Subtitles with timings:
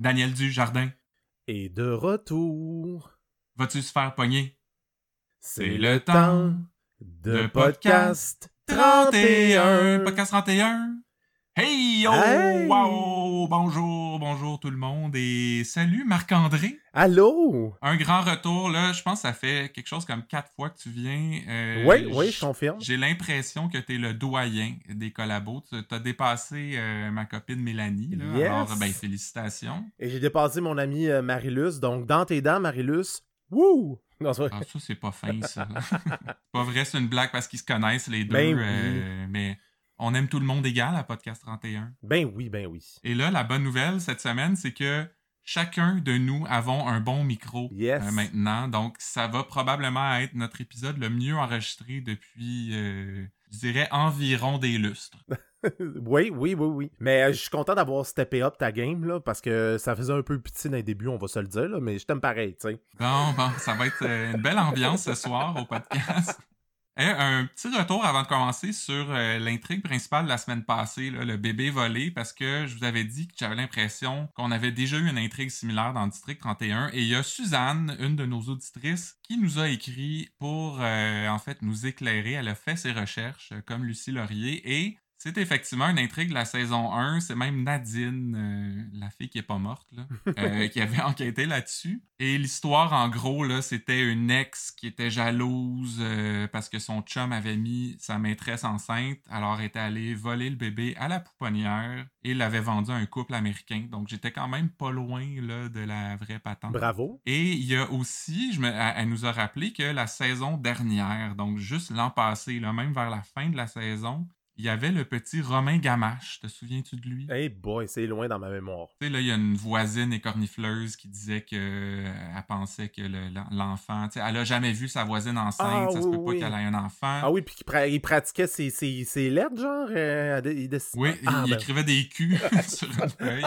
[0.00, 0.88] Daniel Dujardin.
[1.46, 3.18] Et de retour.
[3.56, 4.58] Vas-tu se faire pogner?
[5.40, 6.54] C'est le temps
[7.02, 10.00] de podcast 31.
[10.00, 11.02] Podcast 31.
[11.54, 12.66] Hey, oh, Hey!
[12.66, 16.78] wow, bonjour, bonjour tout le monde et salut Marc-André.
[16.92, 17.74] Allô?
[17.80, 20.78] Un grand retour, là, je pense que ça fait quelque chose comme quatre fois que
[20.78, 21.40] tu viens.
[21.48, 22.78] Euh, oui, oui, je confirme.
[22.82, 25.64] J'ai l'impression que tu es le doyen des collabos.
[25.70, 28.14] Tu as dépassé euh, ma copine Mélanie.
[28.14, 28.24] Là.
[28.36, 28.46] Yes.
[28.48, 29.84] Alors, ben, félicitations.
[29.98, 31.80] Et j'ai dépassé mon ami euh, Marilus.
[31.80, 33.22] Donc, dans tes dents, Marilus.
[33.50, 33.98] Wouh!
[34.22, 34.32] Non.
[34.38, 35.66] Ah, ça, c'est pas fin, ça.
[35.88, 35.96] c'est
[36.52, 38.34] pas vrai, c'est une blague parce qu'ils se connaissent les deux.
[38.34, 38.62] Ben oui.
[38.62, 39.58] euh, mais
[40.00, 41.92] on aime tout le monde égal à Podcast 31.
[42.02, 42.82] Ben oui, ben oui.
[43.04, 45.04] Et là, la bonne nouvelle cette semaine, c'est que
[45.44, 48.02] chacun de nous avons un bon micro Yes.
[48.02, 48.66] euh, maintenant.
[48.68, 54.56] Donc, ça va probablement être notre épisode le mieux enregistré depuis, euh, je dirais, environ
[54.58, 55.18] des lustres.
[55.80, 56.90] oui, oui, oui, oui.
[56.98, 60.14] Mais euh, je suis content d'avoir steppé up ta game, là, parce que ça faisait
[60.14, 62.20] un peu pitié dans les débuts, on va se le dire, là, mais je t'aime
[62.22, 62.80] pareil, tu sais.
[62.98, 66.40] Bon, bon, ça va être une belle ambiance ce soir au podcast.
[67.02, 71.38] Un petit retour avant de commencer sur euh, l'intrigue principale de la semaine passée, le
[71.38, 75.08] bébé volé, parce que je vous avais dit que j'avais l'impression qu'on avait déjà eu
[75.08, 76.90] une intrigue similaire dans District 31.
[76.92, 81.28] Et il y a Suzanne, une de nos auditrices, qui nous a écrit pour euh,
[81.28, 82.32] en fait nous éclairer.
[82.32, 86.34] Elle a fait ses recherches, euh, comme Lucie Laurier, et c'est effectivement une intrigue de
[86.34, 87.20] la saison 1.
[87.20, 90.06] C'est même Nadine, euh, la fille qui est pas morte, là,
[90.38, 92.02] euh, qui avait enquêté là-dessus.
[92.18, 97.02] Et l'histoire, en gros, là, c'était une ex qui était jalouse euh, parce que son
[97.02, 99.18] chum avait mis sa maîtresse enceinte.
[99.28, 103.04] Alors, elle était allée voler le bébé à la pouponnière et l'avait vendu à un
[103.04, 103.86] couple américain.
[103.90, 106.72] Donc, j'étais quand même pas loin là, de la vraie patente.
[106.72, 107.20] Bravo.
[107.26, 110.56] Et il y a aussi, je me, elle, elle nous a rappelé que la saison
[110.56, 114.26] dernière, donc juste l'an passé, là, même vers la fin de la saison,
[114.60, 116.38] il y avait le petit Romain Gamache.
[116.40, 117.26] Te souviens-tu de lui?
[117.30, 118.88] Hey boy, c'est loin dans ma mémoire.
[119.00, 122.90] Tu sais, là, il y a une voisine écornifleuse qui disait que euh, elle pensait
[122.90, 126.02] que le- l'en- l'enfant, tu sais, elle a jamais vu sa voisine enceinte, Ah, ça
[126.02, 127.20] se oui, peut pas qu'elle ait un enfant.
[127.22, 129.88] Ah oui, puis pra- il pratiquait ses, ses, ses lettres, genre?
[129.90, 133.44] euh, il Oui, Ah, il ben- écrivait des culs sur une feuille.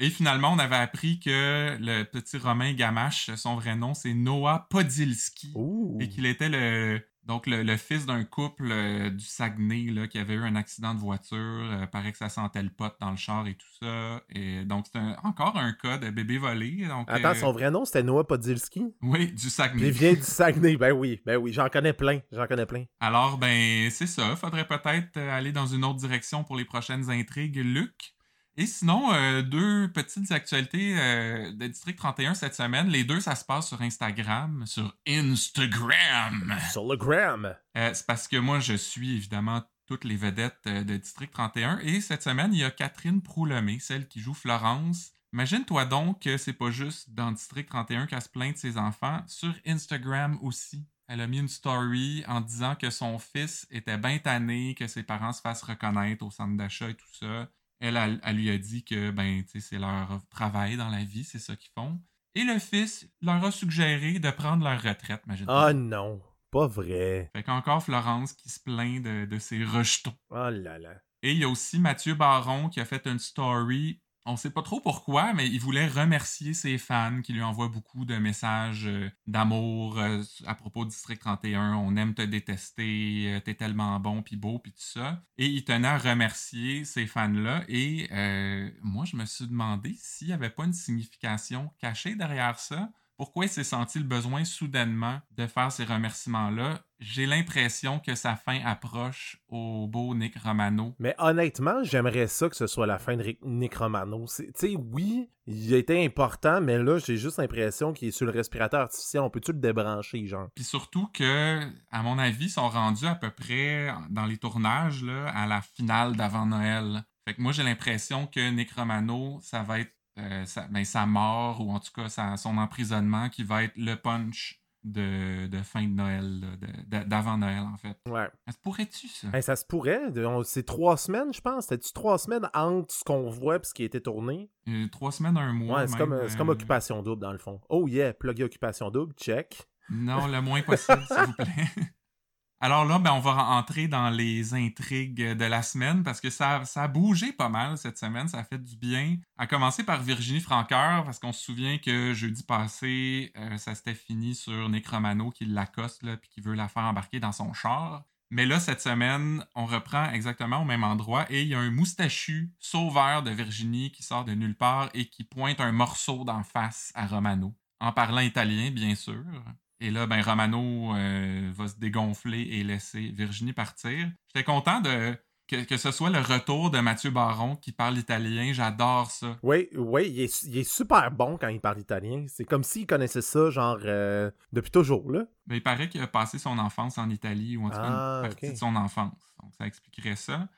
[0.00, 4.66] Et finalement, on avait appris que le petit Romain Gamache, son vrai nom, c'est Noah
[4.70, 5.54] Podilski.
[6.00, 10.18] Et qu'il était le, donc le, le fils d'un couple euh, du Saguenay là, qui
[10.18, 11.38] avait eu un accident de voiture.
[11.38, 14.22] Euh, paraît que ça sentait le pot dans le char et tout ça.
[14.30, 16.86] Et donc, c'est encore un cas de bébé volé.
[16.88, 18.94] Donc, Attends, euh, son vrai nom, c'était Noah Podilski?
[19.02, 19.86] Oui, du Saguenay.
[19.86, 20.76] il vient du Saguenay.
[20.76, 22.20] Ben oui, ben oui, j'en connais plein.
[22.32, 22.84] J'en connais plein.
[23.00, 24.34] Alors, ben, c'est ça.
[24.36, 28.14] Faudrait peut-être aller dans une autre direction pour les prochaines intrigues, Luc.
[28.58, 32.88] Et sinon, euh, deux petites actualités euh, de District 31 cette semaine.
[32.88, 34.64] Les deux, ça se passe sur Instagram.
[34.66, 36.54] Sur Instagram!
[36.70, 37.54] Sur le gram.
[37.78, 41.78] Euh, c'est parce que moi, je suis évidemment toutes les vedettes de District 31.
[41.78, 45.12] Et cette semaine, il y a Catherine Proulemé, celle qui joue Florence.
[45.32, 49.22] Imagine-toi donc que c'est pas juste dans District 31 qu'elle se plaint de ses enfants.
[49.26, 50.86] Sur Instagram aussi.
[51.08, 55.02] Elle a mis une story en disant que son fils était bien tanné, que ses
[55.02, 57.48] parents se fassent reconnaître au centre d'achat et tout ça.
[57.82, 61.40] Elle, elle, elle lui a dit que ben, c'est leur travail dans la vie, c'est
[61.40, 62.00] ça qu'ils font.
[62.36, 65.66] Et le fils leur a suggéré de prendre leur retraite, imagine-toi.
[65.68, 66.22] Ah non,
[66.52, 67.28] pas vrai.
[67.34, 70.14] Fait qu'encore Florence qui se plaint de, de ses rejetons.
[70.30, 70.94] Oh là là.
[71.22, 74.00] Et il y a aussi Mathieu Baron qui a fait une story.
[74.24, 78.04] On sait pas trop pourquoi, mais il voulait remercier ses fans qui lui envoient beaucoup
[78.04, 81.74] de messages euh, d'amour euh, à propos de District 31.
[81.74, 85.24] On aime te détester, euh, t'es tellement bon puis beau puis tout ça.
[85.38, 87.64] Et il tenait à remercier ces fans-là.
[87.68, 88.08] Et
[88.82, 92.90] moi, je me suis demandé s'il n'y avait pas une signification cachée derrière ça.
[93.22, 96.80] Pourquoi il s'est senti le besoin soudainement de faire ces remerciements-là?
[96.98, 100.96] J'ai l'impression que sa fin approche au beau Nick Romano.
[100.98, 104.24] Mais honnêtement, j'aimerais ça que ce soit la fin de Nick Romano.
[104.26, 108.26] Tu sais, oui, il a été important, mais là, j'ai juste l'impression qu'il est sur
[108.26, 109.22] le respirateur artificiel.
[109.22, 110.48] On peut-tu le débrancher, genre?
[110.56, 111.60] Puis surtout que,
[111.92, 115.62] à mon avis, ils sont rendus à peu près dans les tournages là, à la
[115.62, 117.04] finale d'avant Noël.
[117.24, 121.06] Fait que moi, j'ai l'impression que Nick Romano, ça va être euh, sa, ben, sa
[121.06, 125.58] mort ou en tout cas sa- son emprisonnement qui va être le punch de, de
[125.62, 126.40] fin de Noël,
[127.06, 127.96] d'avant Noël en fait.
[128.08, 128.28] Ouais.
[128.46, 129.28] Ça se pourrait-tu ça?
[129.32, 130.00] Hey, ça se pourrait.
[130.44, 131.66] C'est trois semaines, je pense.
[131.66, 134.50] C'était-tu trois semaines entre ce qu'on voit et ce qui a été tourné?
[134.68, 135.78] Euh, trois semaines, un mois.
[135.82, 137.60] Ouais, c'est comme, euh, Occupation Double, dans le fond.
[137.68, 139.68] Oh yeah, plugger Occupation Double, check.
[139.88, 141.46] Non, le moins possible, s'il vous plaît.
[142.64, 146.64] Alors là, ben, on va entrer dans les intrigues de la semaine parce que ça,
[146.64, 149.16] ça a bougé pas mal cette semaine, ça a fait du bien.
[149.36, 153.96] À commencer par Virginie Franqueur, parce qu'on se souvient que jeudi passé, euh, ça s'était
[153.96, 158.04] fini sur Nick Romano qui l'accoste puis qui veut la faire embarquer dans son char.
[158.30, 161.72] Mais là, cette semaine, on reprend exactement au même endroit et il y a un
[161.72, 166.44] moustachu sauveur de Virginie qui sort de nulle part et qui pointe un morceau d'en
[166.44, 169.24] face à Romano, en parlant italien, bien sûr.
[169.82, 174.08] Et là, ben, Romano euh, va se dégonfler et laisser Virginie partir.
[174.28, 175.16] J'étais content de
[175.48, 179.36] que, ce soit le retour de Mathieu Baron qui parle italien, j'adore ça.
[179.42, 182.24] Oui, oui, il est, super bon quand il parle italien.
[182.28, 185.24] C'est comme s'il connaissait ça, genre, euh, depuis toujours, là.
[185.46, 187.92] Ben, il paraît qu'il a passé son enfance en Italie, ou en tout cas une
[187.92, 189.34] ah, partie de son enfance.
[189.42, 190.48] Donc, ça expliquerait ça.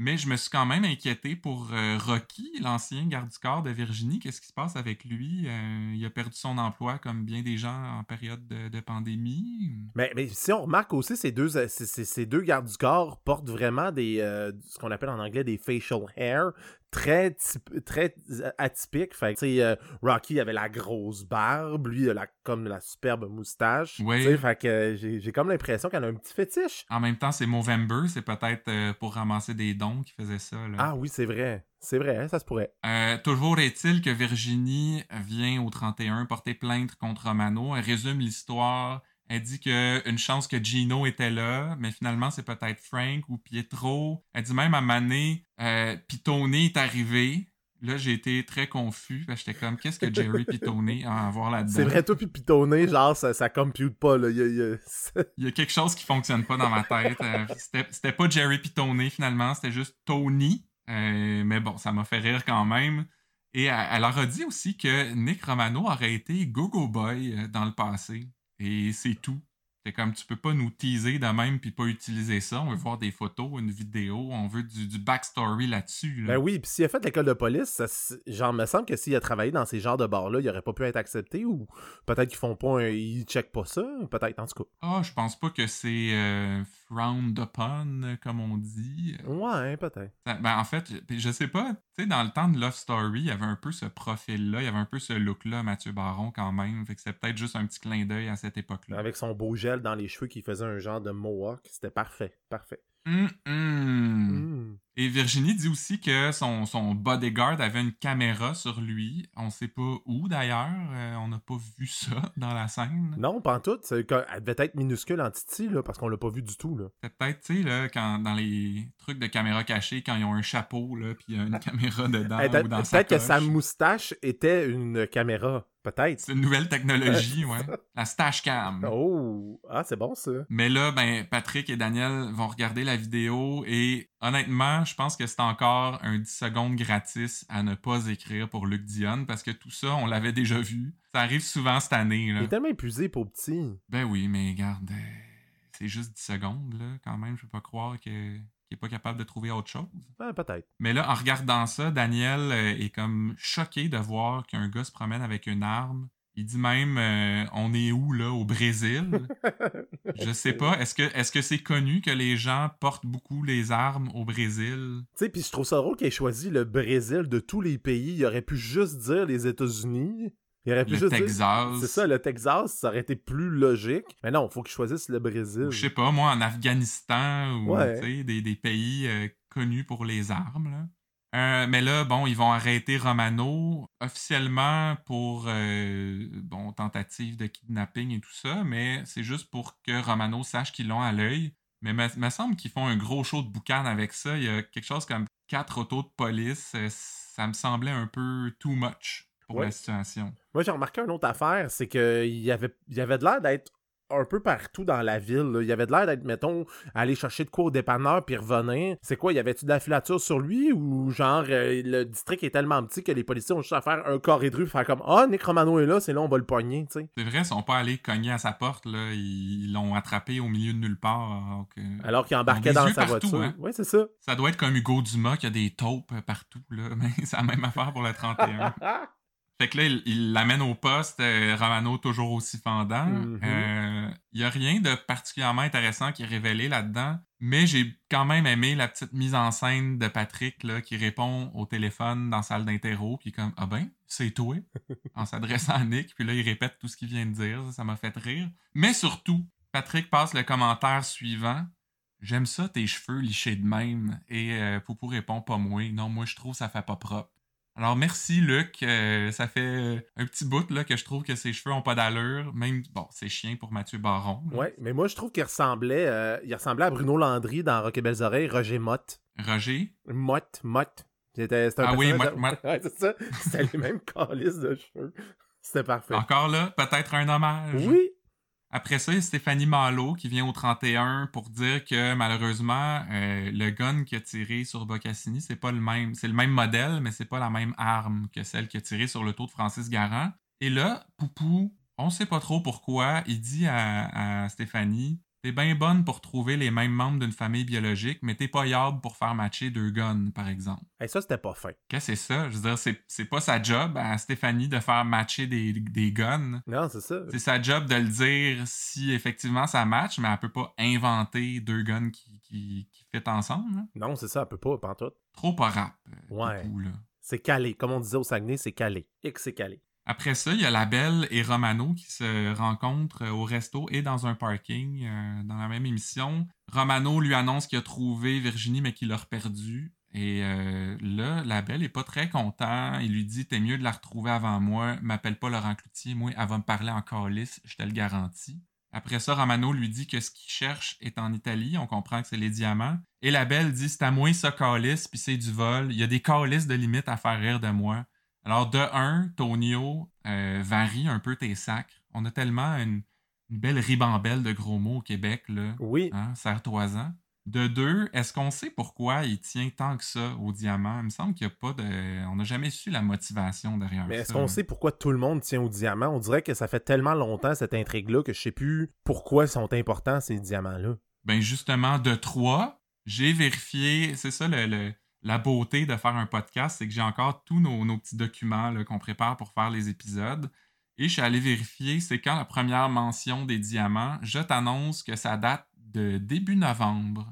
[0.00, 3.70] Mais je me suis quand même inquiété pour euh, Rocky, l'ancien garde du corps de
[3.70, 4.20] Virginie.
[4.20, 5.48] Qu'est-ce qui se passe avec lui?
[5.48, 9.72] Euh, il a perdu son emploi comme bien des gens en période de, pandémie?
[9.96, 13.90] Mais, mais, si on remarque aussi, ces deux, ces, deux gardes du corps portent vraiment
[13.90, 16.52] des euh, ce qu'on appelle en anglais des facial hair
[16.90, 17.36] très,
[17.84, 18.14] très
[18.58, 19.14] atypique.
[19.14, 23.28] Fait que, euh, Rocky avait la grosse barbe, lui, il a la, comme la superbe
[23.28, 24.00] moustache.
[24.04, 24.36] Oui.
[24.36, 26.84] Fait que j'ai comme l'impression qu'elle a un petit fétiche.
[26.90, 30.56] En même temps, c'est Movember, c'est peut-être euh, pour ramasser des dons qui faisait ça.
[30.78, 31.64] Ah oui, c'est vrai.
[31.80, 32.72] C'est vrai, ça se pourrait.
[32.84, 37.76] Euh, toujours est-il que Virginie vient au 31 porter plainte contre Romano.
[37.76, 42.80] Elle résume l'histoire elle dit qu'une chance que Gino était là, mais finalement, c'est peut-être
[42.80, 44.24] Frank ou Pietro.
[44.32, 47.50] Elle dit même à Mané, euh, Pitone est arrivé.
[47.82, 49.26] Là, j'ai été très confus.
[49.28, 51.74] J'étais comme, qu'est-ce que Jerry Pitone a à voir là-dedans?
[51.76, 54.16] C'est vrai, toi, puis Pitone, genre, ça, ça compute pas.
[54.16, 54.30] Là.
[54.30, 54.78] Il,
[55.36, 57.20] y a, quelque chose qui fonctionne pas dans ma tête.
[57.20, 57.44] Euh,
[57.90, 59.54] c'était pas Jerry Pitone, finalement.
[59.54, 60.66] C'était juste Tony.
[60.88, 63.04] Euh, mais bon, ça m'a fait rire quand même.
[63.52, 67.72] Et elle, leur a dit aussi que Nick Romano aurait été Go-Go Boy dans le
[67.72, 68.28] passé.
[68.60, 69.40] Et c'est tout.
[69.86, 72.60] C'est comme tu peux pas nous teaser de même puis pas utiliser ça.
[72.60, 76.24] On veut voir des photos, une vidéo, on veut du, backstory là-dessus.
[76.26, 77.86] Ben oui, puis s'il a fait l'école de police, ça,
[78.26, 80.72] genre me semble que s'il a travaillé dans ces genres de bars-là, il aurait pas
[80.72, 81.66] pu être accepté ou
[82.04, 84.70] peut-être qu'ils font pas un, ils checkent pas ça, peut-être en tout cas.
[84.82, 89.16] Ah, je pense pas que c'est euh, frowned upon, comme on dit.
[89.26, 90.12] Ouais, peut-être.
[90.24, 93.26] Ben en fait, je sais pas, tu sais, dans le temps de Love Story, il
[93.26, 96.30] y avait un peu ce profil-là, il y avait un peu ce look-là, Mathieu Baron
[96.30, 96.84] quand même.
[96.86, 98.98] Fait que c'est peut-être juste un petit clin d'œil à cette époque-là.
[98.98, 101.60] Avec son beau gel dans les cheveux qui faisait un genre de mohawk.
[101.70, 102.36] C'était parfait.
[102.48, 102.80] Parfait.
[103.06, 104.76] Mm.
[105.00, 109.30] Et Virginie dit aussi que son, son, bodyguard avait une caméra sur lui.
[109.36, 110.74] On sait pas où d'ailleurs.
[110.92, 113.14] Euh, on n'a pas vu ça dans la scène.
[113.16, 113.78] Non, pas en tout.
[113.92, 114.04] Elle
[114.40, 116.76] devait être minuscule en titi, là, parce qu'on l'a pas vu du tout.
[116.76, 116.86] Là.
[117.00, 120.42] Peut-être, tu sais, là, quand, dans les trucs de caméra cachée, quand ils ont un
[120.42, 122.38] chapeau, là, puis il y a une caméra dedans.
[122.38, 125.64] Peut-être que sa moustache était une caméra.
[125.82, 126.20] Peut-être.
[126.20, 127.58] C'est une nouvelle technologie, ouais.
[127.94, 128.86] La stash cam.
[128.90, 130.32] Oh, ah, c'est bon ça.
[130.48, 135.26] Mais là, ben, Patrick et Daniel vont regarder la vidéo et honnêtement, je pense que
[135.26, 139.50] c'est encore un 10 secondes gratis à ne pas écrire pour Luc Dion parce que
[139.50, 140.94] tout ça, on l'avait déjà vu.
[141.12, 142.32] Ça arrive souvent cette année.
[142.32, 142.40] Là.
[142.40, 143.78] Il est tellement épuisé pour petit.
[143.88, 145.28] Ben oui, mais regarde, euh,
[145.72, 147.36] c'est juste 10 secondes, là, quand même.
[147.36, 148.38] Je peux pas croire que
[148.68, 149.86] qui est pas capable de trouver autre chose.
[150.18, 150.68] peut-être.
[150.78, 154.92] Mais là, en regardant ça, Daniel euh, est comme choqué de voir qu'un gars se
[154.92, 156.08] promène avec une arme.
[156.34, 159.26] Il dit même euh, on est où là au Brésil?
[160.20, 163.72] Je sais pas, est-ce que est-ce que c'est connu que les gens portent beaucoup les
[163.72, 165.00] armes au Brésil?
[165.16, 167.76] Tu sais, puis je trouve ça drôle qu'il ait choisi le Brésil de tous les
[167.76, 170.32] pays, il aurait pu juste dire les États-Unis.
[170.64, 171.80] Il aurait pu le Texas.
[171.80, 174.04] C'est ça, le Texas, ça aurait été plus logique.
[174.22, 175.68] Mais non, il faut qu'il choisisse le Brésil.
[175.70, 180.70] Je sais pas, moi, en Afghanistan ou des, des, pays euh, connus pour les armes.
[180.70, 180.86] Là.
[181.34, 188.12] Euh, mais là, bon, ils vont arrêter Romano officiellement pour euh, bon, tentative de kidnapping
[188.12, 191.54] et tout ça, mais c'est juste pour que Romano sache qu'ils l'ont à l'œil.
[191.82, 194.36] Mais il me semble qu'ils font un gros show de boucan avec ça.
[194.36, 196.74] Il y a quelque chose comme quatre autos de police.
[196.88, 200.32] Ça me semblait un peu too much pour la situation.
[200.54, 203.72] Moi, j'ai remarqué une autre affaire, c'est qu'il y avait, y avait de l'air d'être
[204.10, 205.58] un peu partout dans la ville.
[205.60, 206.64] Il y avait de l'air d'être, mettons,
[206.94, 208.96] aller chercher de quoi au dépanneur puis revenir.
[209.02, 212.50] C'est quoi, y avait-tu de la filature sur lui ou genre euh, le district est
[212.50, 215.02] tellement petit que les policiers ont juste à faire un corps de rue, faire comme
[215.06, 217.08] Ah, Nick Romano est là, c'est là, on va le poigner, tu sais.
[217.16, 219.12] C'est vrai, ils sont pas allés cogner à sa porte, là.
[219.12, 221.66] Ils l'ont attrapé au milieu de nulle part.
[222.04, 223.42] Alors qu'il embarquait dans sa voiture.
[223.42, 223.54] Hein.
[223.58, 224.06] Oui, c'est ça.
[224.20, 226.88] Ça doit être comme Hugo Dumas qui a des taupes partout, là.
[226.96, 228.74] Mais c'est la même affaire pour le 31.
[229.60, 233.08] Fait que là, il l'amène au poste, euh, Romano toujours aussi fendant.
[233.08, 233.40] Il mm-hmm.
[233.42, 238.46] euh, y a rien de particulièrement intéressant qui est révélé là-dedans, mais j'ai quand même
[238.46, 242.42] aimé la petite mise en scène de Patrick là, qui répond au téléphone dans la
[242.44, 244.54] salle d'interro, puis comme ah ben c'est toi,
[245.16, 247.82] en s'adressant à Nick, puis là il répète tout ce qu'il vient de dire, ça
[247.82, 248.48] m'a fait rire.
[248.74, 251.66] Mais surtout, Patrick passe le commentaire suivant.
[252.20, 255.82] J'aime ça tes cheveux lichés de même et euh, Poupou répond pas moi.
[255.90, 257.30] Non moi je trouve ça fait pas propre.
[257.78, 261.52] Alors merci Luc, euh, ça fait un petit bout là, que je trouve que ses
[261.52, 264.42] cheveux ont pas d'allure, même bon, c'est chien pour Mathieu Baron.
[264.50, 264.56] là.
[264.58, 267.96] Ouais, mais moi, je trouve qu'il ressemblait, euh, il ressemblait à Bruno Landry dans Rock
[267.96, 269.20] et Belles Oreilles, Roger Mott.
[269.46, 271.06] Roger, Mott, Mott.
[271.36, 272.58] C'était Ah oui, Mott, de- Mott.
[272.64, 273.14] Ouais, c'est ça.
[273.42, 275.14] C'était les mêmes calices de cheveux.
[275.62, 276.14] C'était parfait.
[276.14, 277.74] encore là, peut-être un hommage.
[277.86, 278.10] Oui.
[278.70, 283.02] Après ça, il y a Stéphanie Malo qui vient au 31 pour dire que malheureusement,
[283.10, 286.14] euh, le gun qui a tiré sur Boccassini, c'est pas le même.
[286.14, 289.06] C'est le même modèle, mais c'est pas la même arme que celle qui a tiré
[289.06, 290.32] sur le taux de Francis Garand.
[290.60, 295.74] Et là, Poupou, on sait pas trop pourquoi, il dit à, à Stéphanie T'es bien
[295.76, 299.34] bonne pour trouver les mêmes membres d'une famille biologique, mais t'es pas yable pour faire
[299.36, 300.82] matcher deux guns, par exemple.
[301.00, 301.70] Et ça, c'était pas fin.
[301.88, 302.50] Qu'est-ce que c'est ça?
[302.50, 302.76] Je veux dire,
[303.06, 306.60] c'est, pas sa job à Stéphanie de faire matcher des, des guns.
[306.66, 307.20] Non, c'est ça.
[307.30, 311.60] C'est sa job de le dire si effectivement ça match, mais elle peut pas inventer
[311.60, 313.76] deux guns qui, qui, qui fit ensemble.
[313.76, 313.82] là.
[313.94, 315.14] Non, c'est ça, elle peut pas, pantoute.
[315.34, 315.92] Trop pas rap.
[316.08, 316.64] euh, Ouais.
[316.64, 316.90] Là.
[317.20, 317.74] C'est calé.
[317.74, 319.06] Comme on disait au Saguenay, c'est calé.
[319.22, 319.80] X, c'est calé.
[320.10, 323.88] Après ça, il y a la Belle et Romano qui se rencontrent euh, au resto
[323.90, 326.48] et dans un parking euh, dans la même émission.
[326.72, 329.92] Romano lui annonce qu'il a trouvé Virginie, mais qu'il l'a reperdue.
[330.14, 332.98] Et euh, là, la Belle est pas très content.
[333.00, 334.96] Il lui dit T'es mieux de la retrouver avant moi.
[335.02, 336.14] M'appelle pas Laurent Cloutier.
[336.14, 337.60] Moi, elle va me parler en calice.
[337.64, 338.62] Je te le garantis.
[338.92, 341.76] Après ça, Romano lui dit que ce qu'il cherche est en Italie.
[341.76, 342.96] On comprend que c'est les diamants.
[343.20, 345.92] Et la Belle dit C'est à moi ça calice, puis c'est du vol.
[345.92, 348.06] Il y a des calices de limite à faire rire de moi.
[348.48, 351.92] Alors, de un, Tonio euh, varie un peu tes sacres.
[352.14, 353.02] On a tellement une,
[353.50, 355.74] une belle ribambelle de gros mots au Québec, là.
[355.80, 356.08] Oui.
[356.14, 357.12] Hein, serre-toi-en.
[357.44, 361.00] De deux, est-ce qu'on sait pourquoi il tient tant que ça au diamant?
[361.00, 362.26] Il me semble qu'il n'y a pas de.
[362.30, 364.20] On n'a jamais su la motivation derrière Mais ça.
[364.22, 366.06] est-ce qu'on sait pourquoi tout le monde tient au diamant?
[366.08, 369.70] On dirait que ça fait tellement longtemps, cette intrigue-là, que je sais plus pourquoi sont
[369.74, 370.96] importants, ces diamants-là.
[371.24, 374.94] Ben justement, de trois, j'ai vérifié, c'est ça le, le-
[375.28, 378.72] la beauté de faire un podcast, c'est que j'ai encore tous nos, nos petits documents
[378.84, 380.50] qu'on prépare pour faire les épisodes.
[380.96, 384.16] Et je suis allé vérifier, c'est quand la première mention des diamants?
[384.22, 387.30] Je t'annonce que ça date de début novembre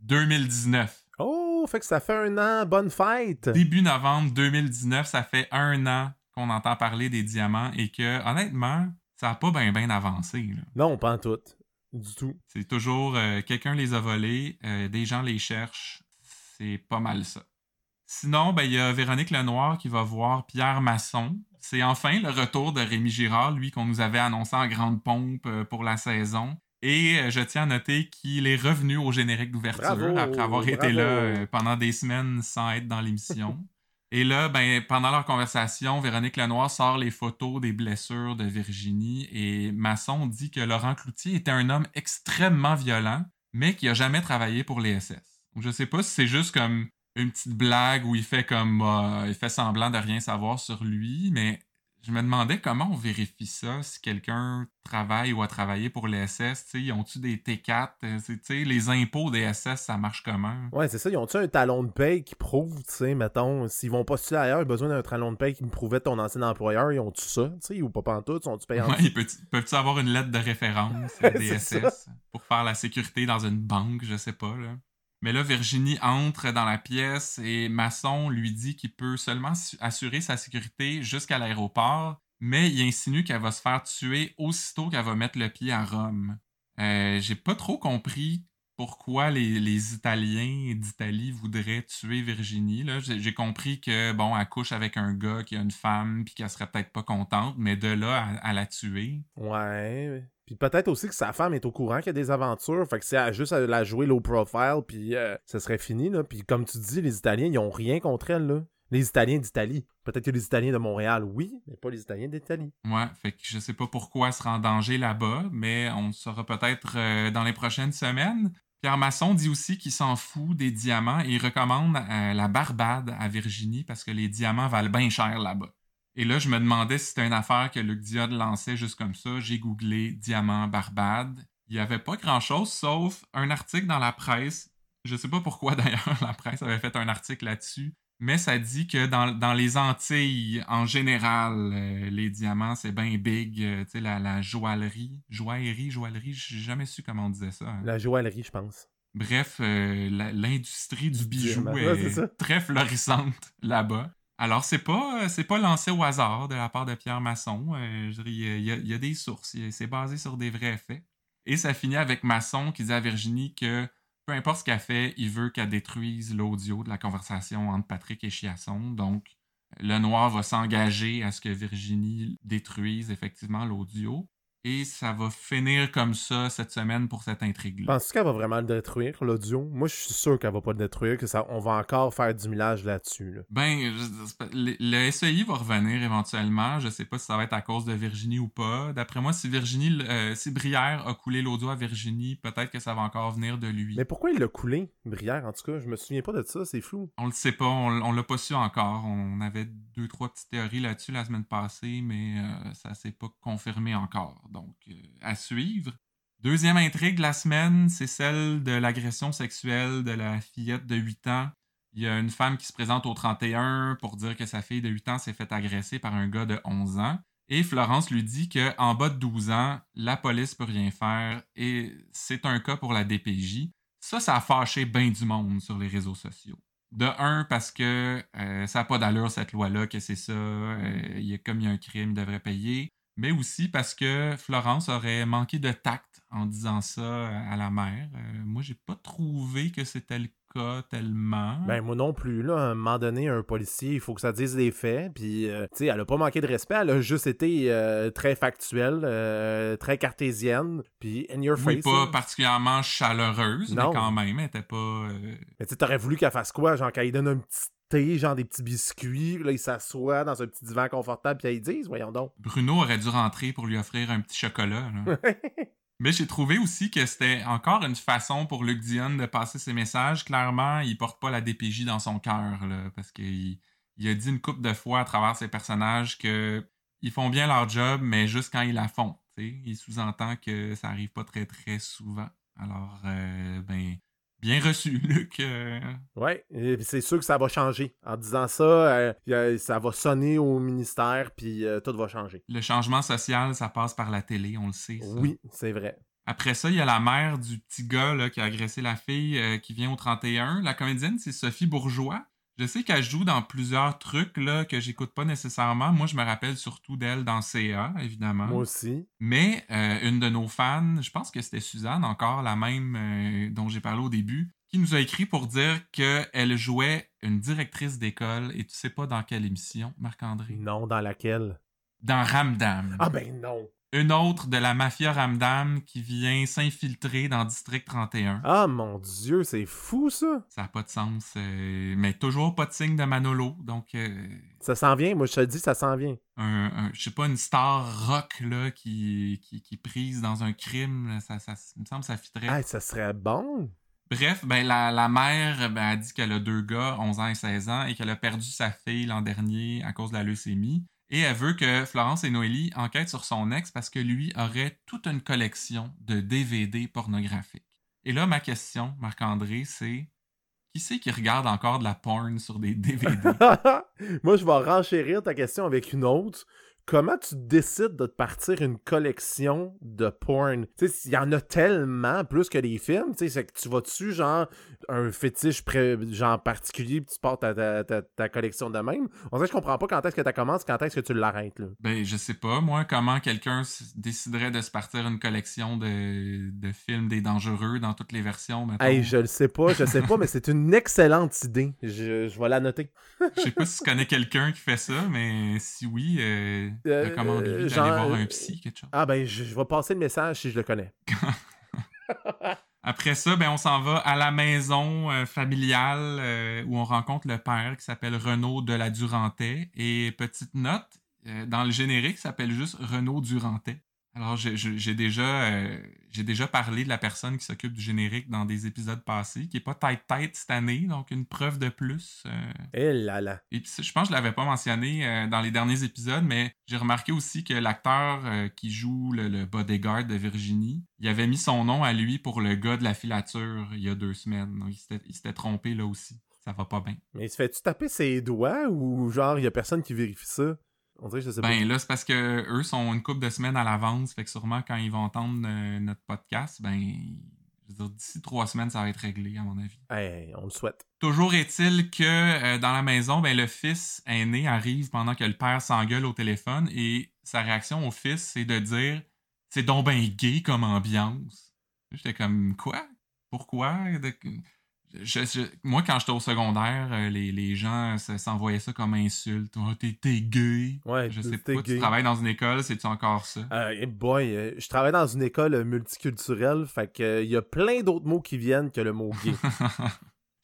[0.00, 1.04] 2019.
[1.18, 2.66] Oh, fait que ça fait un an.
[2.66, 3.50] Bonne fête!
[3.50, 8.88] Début novembre 2019, ça fait un an qu'on entend parler des diamants et que, honnêtement,
[9.16, 10.42] ça n'a pas bien avancé.
[10.42, 10.62] là.
[10.74, 11.36] Non, pas en tout.
[11.92, 12.34] Du tout.
[12.46, 16.02] C'est toujours euh, quelqu'un les a volés, euh, des gens les cherchent.
[16.56, 17.42] C'est pas mal ça.
[18.06, 21.36] Sinon, ben, il y a Véronique Lenoir qui va voir Pierre Masson.
[21.58, 25.44] C'est enfin le retour de Rémi Girard, lui qu'on nous avait annoncé en grande pompe
[25.46, 26.56] euh, pour la saison.
[26.82, 30.92] Et euh, je tiens à noter qu'il est revenu au générique d'ouverture après avoir été
[30.92, 33.58] là euh, pendant des semaines sans être dans l'émission.
[34.12, 39.28] Et là, ben, pendant leur conversation, Véronique Lenoir sort les photos des blessures de Virginie
[39.32, 44.22] et Masson dit que Laurent Cloutier était un homme extrêmement violent, mais qui a jamais
[44.22, 45.35] travaillé pour les SS.
[45.56, 48.82] Donc, je sais pas si c'est juste comme une petite blague où il fait comme
[48.82, 51.60] euh, il fait semblant de rien savoir sur lui, mais
[52.02, 56.26] je me demandais comment on vérifie ça si quelqu'un travaille ou a travaillé pour les
[56.26, 56.66] SS.
[56.66, 57.88] tu sais, Ils ont-tu des T4?
[58.04, 58.18] Euh,
[58.50, 60.54] Les impôts des SS, ça marche comment?
[60.72, 61.08] Ouais, c'est ça.
[61.08, 64.60] Ils ont-tu un talon de paye qui prouve, tu sais, mettons, s'ils vont postuler ailleurs,
[64.60, 67.24] ils ont besoin d'un talon de paye qui me prouvait ton ancien employeur, ils ont-tu
[67.24, 70.38] ça, tu sais, ou pas pantoute, sont-tu payés en Ouais, peuvent-ils avoir une lettre de
[70.38, 74.54] référence euh, des SS pour faire la sécurité dans une banque, je sais pas.
[74.54, 74.76] Là.
[75.26, 79.76] Mais là, Virginie entre dans la pièce et Masson lui dit qu'il peut seulement su-
[79.80, 85.04] assurer sa sécurité jusqu'à l'aéroport, mais il insinue qu'elle va se faire tuer aussitôt qu'elle
[85.04, 86.38] va mettre le pied à Rome.
[86.78, 88.44] Euh, J'ai pas trop compris
[88.76, 92.86] pourquoi les, Italiens d'Italie voudraient tuer Virginie.
[93.00, 96.50] j'ai compris que, bon, elle couche avec un gars qui a une femme puis qu'elle
[96.50, 99.24] serait peut-être pas contente, mais de là à, à la tuer.
[99.34, 100.24] Ouais.
[100.46, 102.86] Puis peut-être aussi que sa femme est au courant qu'il y a des aventures.
[102.88, 106.22] Fait que c'est juste à la jouer low profile, puis euh, ça serait fini, là.
[106.22, 108.62] Puis comme tu dis, les Italiens, ils ont rien contre elle, là.
[108.92, 109.84] Les Italiens d'Italie.
[110.04, 112.72] Peut-être que les Italiens de Montréal, oui, mais pas les Italiens d'Italie.
[112.84, 116.12] Ouais, fait que je sais pas pourquoi elle sera en danger là-bas, mais on le
[116.12, 118.52] saura peut-être euh, dans les prochaines semaines.
[118.80, 123.12] Pierre Masson dit aussi qu'il s'en fout des diamants et il recommande euh, la Barbade
[123.18, 125.74] à Virginie parce que les diamants valent bien cher là-bas.
[126.16, 129.14] Et là, je me demandais si c'était une affaire que Luc Diode lançait juste comme
[129.14, 129.38] ça.
[129.40, 131.46] J'ai googlé diamant Barbade.
[131.68, 134.70] Il n'y avait pas grand-chose sauf un article dans la presse.
[135.04, 137.94] Je sais pas pourquoi d'ailleurs la presse avait fait un article là-dessus.
[138.18, 143.14] Mais ça dit que dans, dans les Antilles, en général, euh, les diamants, c'est bien
[143.18, 143.60] big.
[143.62, 145.20] euh, tu sais, la, la joaillerie.
[145.28, 147.66] Joaillerie, joaillerie, j'ai jamais su comment on disait ça.
[147.68, 147.82] hein.
[147.84, 148.86] La joaillerie, je pense.
[149.14, 151.60] Bref, euh, l'industrie du bijou.
[151.74, 154.10] Ouais, est très florissante là-bas.
[154.38, 157.72] Alors, c'est pas, euh, pas lancé au hasard de la part de Pierre Masson.
[157.74, 159.56] Euh, je dirais, il y a- des sources.
[159.70, 161.02] C'est basé sur des vrais faits.
[161.46, 163.88] Et ça finit avec Masson qui dit à Virginie que
[164.26, 168.24] peu importe ce qu'elle fait, il veut qu'elle détruise l'audio de la conversation entre Patrick
[168.24, 168.90] et Chiasson.
[168.90, 169.36] Donc,
[169.80, 174.28] le noir va s'engager à ce que Virginie détruise effectivement l'audio.
[174.68, 177.86] Et ça va finir comme ça cette semaine pour cette intrigue-là.
[177.86, 179.62] Penses-tu qu'elle va vraiment le détruire, l'audio?
[179.72, 182.34] Moi, je suis sûr qu'elle va pas le détruire, que ça, on va encore faire
[182.34, 183.32] du millage là-dessus.
[183.32, 183.42] là.
[183.48, 186.80] Ben, je- le, le SEI va revenir éventuellement.
[186.80, 188.92] Je sais pas si ça va être à cause de Virginie ou pas.
[188.92, 192.92] D'après moi, si Virginie, euh, si Brière a coulé l'audio à Virginie, peut-être que ça
[192.92, 193.94] va encore venir de lui.
[193.96, 195.78] Mais pourquoi il l'a coulé, Brière, en tout cas?
[195.78, 197.08] Je me souviens pas de ça, c'est flou.
[197.18, 199.04] On le sait pas, on, on l'a pas su encore.
[199.06, 203.28] On avait deux, trois petites théories là-dessus la semaine passée, mais euh, ça s'est pas
[203.40, 204.42] confirmé encore.
[204.56, 205.92] Donc, euh, à suivre.
[206.42, 211.26] Deuxième intrigue de la semaine, c'est celle de l'agression sexuelle de la fillette de 8
[211.26, 211.50] ans.
[211.92, 214.80] Il y a une femme qui se présente au 31 pour dire que sa fille
[214.80, 217.18] de 8 ans s'est fait agresser par un gars de 11 ans.
[217.50, 221.94] Et Florence lui dit qu'en bas de 12 ans, la police peut rien faire et
[222.12, 223.68] c'est un cas pour la DPJ.
[224.00, 226.58] Ça, ça a fâché bien du monde sur les réseaux sociaux.
[226.92, 231.14] De un, parce que euh, ça n'a pas d'allure cette loi-là, que c'est ça, euh,
[231.16, 232.90] il y a comme y a un crime, il devrait payer.
[233.16, 238.08] Mais aussi parce que Florence aurait manqué de tact en disant ça à la mère.
[238.14, 241.58] Euh, moi, j'ai pas trouvé que c'était le cas tellement.
[241.66, 242.56] Ben, moi non plus, là.
[242.56, 245.12] À un moment donné, un policier, il faut que ça dise les faits.
[245.14, 246.76] Puis, euh, tu sais, elle a pas manqué de respect.
[246.80, 250.82] Elle a juste été euh, très factuelle, euh, très cartésienne.
[251.00, 251.84] Puis, in your oui, face.
[251.84, 252.06] pas là.
[252.12, 253.88] particulièrement chaleureuse, Non.
[253.88, 255.08] mais quand même, elle était pas.
[255.58, 256.76] Mais tu t'aurais voulu qu'elle fasse quoi?
[256.76, 259.38] Genre, qu'elle donne un petit thé, genre des petits biscuits.
[259.38, 261.40] Là, il s'assoit dans un petit divan confortable.
[261.40, 262.32] Puis, elle dise, voyons donc.
[262.38, 264.90] Bruno aurait dû rentrer pour lui offrir un petit chocolat.
[265.04, 265.18] là.
[265.98, 269.72] Mais j'ai trouvé aussi que c'était encore une façon pour Luc Dion de passer ses
[269.72, 270.24] messages.
[270.26, 272.58] Clairement, il porte pas la DPJ dans son cœur,
[272.94, 273.58] parce qu'il
[273.96, 276.68] il a dit une couple de fois à travers ses personnages que
[277.00, 279.16] ils font bien leur job, mais juste quand ils la font.
[279.38, 282.28] Il sous-entend que ça arrive pas très très souvent.
[282.58, 283.96] Alors, euh, ben,
[284.40, 285.40] bien reçu, Luc.
[285.40, 285.80] euh,
[286.14, 287.94] Ouais, et c'est sûr que ça va changer.
[288.04, 292.42] En disant ça, euh, a- ça va sonner au ministère, puis euh, tout va changer.
[292.48, 294.98] le changement social, ça passe par la télé, on le sait.
[295.00, 295.14] ça.
[295.20, 295.98] Oui, c'est vrai.
[296.28, 298.96] Après ça, il y a la mère du petit gars là, qui a agressé la
[298.96, 300.60] fille euh, qui vient au 31.
[300.62, 302.24] La comédienne, c'est Sophie Bourgeois.
[302.58, 305.92] Je sais qu'elle joue dans plusieurs trucs là, que j'écoute pas nécessairement.
[305.92, 308.46] Moi, je me rappelle surtout d'elle dans CA, évidemment.
[308.46, 309.06] Moi aussi.
[309.20, 313.50] Mais euh, une de nos fans, je pense que c'était Suzanne, encore la même euh,
[313.50, 317.98] dont j'ai parlé au début, qui nous a écrit pour dire qu'elle jouait une directrice
[317.98, 320.56] d'école et tu sais pas dans quelle émission, Marc-André?
[320.56, 321.60] Non, dans laquelle?
[322.02, 322.96] Dans Ramdam.
[322.98, 323.68] Ah ben non.
[323.98, 328.40] Une autre de la mafia Ramdam qui vient s'infiltrer dans District 31.
[328.44, 330.44] Ah mon dieu, c'est fou ça.
[330.48, 331.32] Ça n'a pas de sens.
[331.36, 333.56] euh, mais toujours pas de signe de Manolo.
[333.62, 334.08] Donc, euh,
[334.60, 336.16] Ça s'en vient, moi je te dis, ça s'en vient.
[336.36, 341.08] un, un- je sais pas, une star rock là, qui, qui, prise dans un crime,
[341.08, 342.48] là, ça, ça, il me semble que ça fitterait.
[342.50, 343.70] Ah, ça serait bon.
[344.10, 347.34] Bref, ben, la, la mère ben, a dit qu'elle a deux gars, 11 ans et
[347.34, 350.84] 16 ans, et qu'elle a perdu sa fille l'an dernier à cause de la leucémie.
[351.08, 354.80] Et elle veut que Florence et Noélie enquêtent sur son ex parce que lui aurait
[354.86, 357.62] toute une collection de DVD pornographiques.
[358.04, 360.08] Et là, ma question, Marc-André, c'est
[360.72, 363.06] qui c'est qui regarde encore de la porn sur des DVD?
[364.22, 366.46] moi je vais renchérir ta question avec une autre.
[366.86, 370.66] Comment tu décides de te partir une collection de porn?
[370.78, 373.10] Tu sais, il y en a tellement plus que des films.
[373.10, 374.46] Tu sais, c'est que tu vas dessus, genre,
[374.88, 379.08] un fétiche pré- genre particulier, puis tu portes ta, ta, ta- ta collection de même?
[379.32, 381.12] On dirait que je comprends pas quand est-ce que tu commences, quand est-ce que tu
[381.12, 381.66] l'arrêtes, là.
[381.80, 383.62] ben, je sais pas, moi, comment quelqu'un
[383.96, 388.64] déciderait de se partir une collection de, de films des dangereux dans toutes les versions,
[388.64, 388.84] mettons.
[388.84, 391.74] Hey, je le sais pas, je sais pas, mais c'est une excellente idée.
[391.82, 392.92] Je, je vais la noter.
[393.36, 397.10] Je sais pas si tu connais quelqu'un qui fait ça, mais si oui, euh, Euh,
[397.16, 398.90] euh, d'aller voir euh, un psy, quelque chose.
[398.92, 400.92] Ah ben, je, je vais passer le message si je le connais.
[402.82, 407.26] Après ça, ben, on s'en va à la maison euh, familiale euh, où on rencontre
[407.26, 409.70] le père qui s'appelle Renaud de la Durantais.
[409.74, 413.82] Et petite note, euh, dans le générique, il s'appelle juste Renaud Durantais.
[414.16, 415.78] Alors, j'ai- déjà, euh,
[416.10, 419.58] j'ai déjà parlé de la personne qui s'occupe du générique dans des épisodes passés, qui
[419.58, 422.22] est pas tête-tête cette année, donc une preuve de plus.
[422.24, 423.42] euh, Eh là là.
[423.52, 426.54] Et puis, je pense que je l'avais pas mentionné euh, dans les derniers épisodes, mais
[426.66, 428.22] j'ai remarqué aussi que l'acteur
[428.56, 432.40] qui joue le, le bodyguard de Virginie, il avait mis son nom à lui pour
[432.40, 434.58] le gars de la filature il y a deux semaines.
[434.58, 436.18] Donc, il s'était- il trompé là aussi.
[436.42, 436.96] Ça va pas bien.
[437.12, 440.56] Mais se fait-tu taper ses doigts ou genre, il y a personne qui vérifie ça?
[441.00, 443.56] On dirait je sais Ben là, c'est parce que eux sont une couple de semaines
[443.56, 446.80] à l'avance, fait que sûrement quand ils vont entendre euh, notre podcast, ben,
[447.68, 449.78] je veux dire, d'ici trois semaines, ça va être réglé, à mon avis.
[449.88, 450.00] pas.
[450.00, 450.86] Hey, on le souhaite.
[451.00, 455.36] Toujours est-il que euh, dans la maison, ben, le fils aîné arrive pendant que le
[455.36, 459.02] père s'engueule au téléphone et sa réaction au fils, c'est de dire
[459.50, 461.52] C'est donc ben gay comme ambiance.
[461.92, 462.86] J'étais comme Quoi?
[463.30, 464.14] Pourquoi De-
[465.62, 469.54] moi, quand j'étais au secondaire, euh, les, les gens s'envoyaient ça comme insulte.
[469.56, 470.80] Oh, t'es gay.
[470.84, 473.40] Ouais, je sais pas, tu travailles dans une école, c'est-tu encore ça?
[473.52, 478.06] Euh, boy, je travaille dans une école multiculturelle, fait que il y a plein d'autres
[478.06, 479.34] mots qui viennent que le mot gay.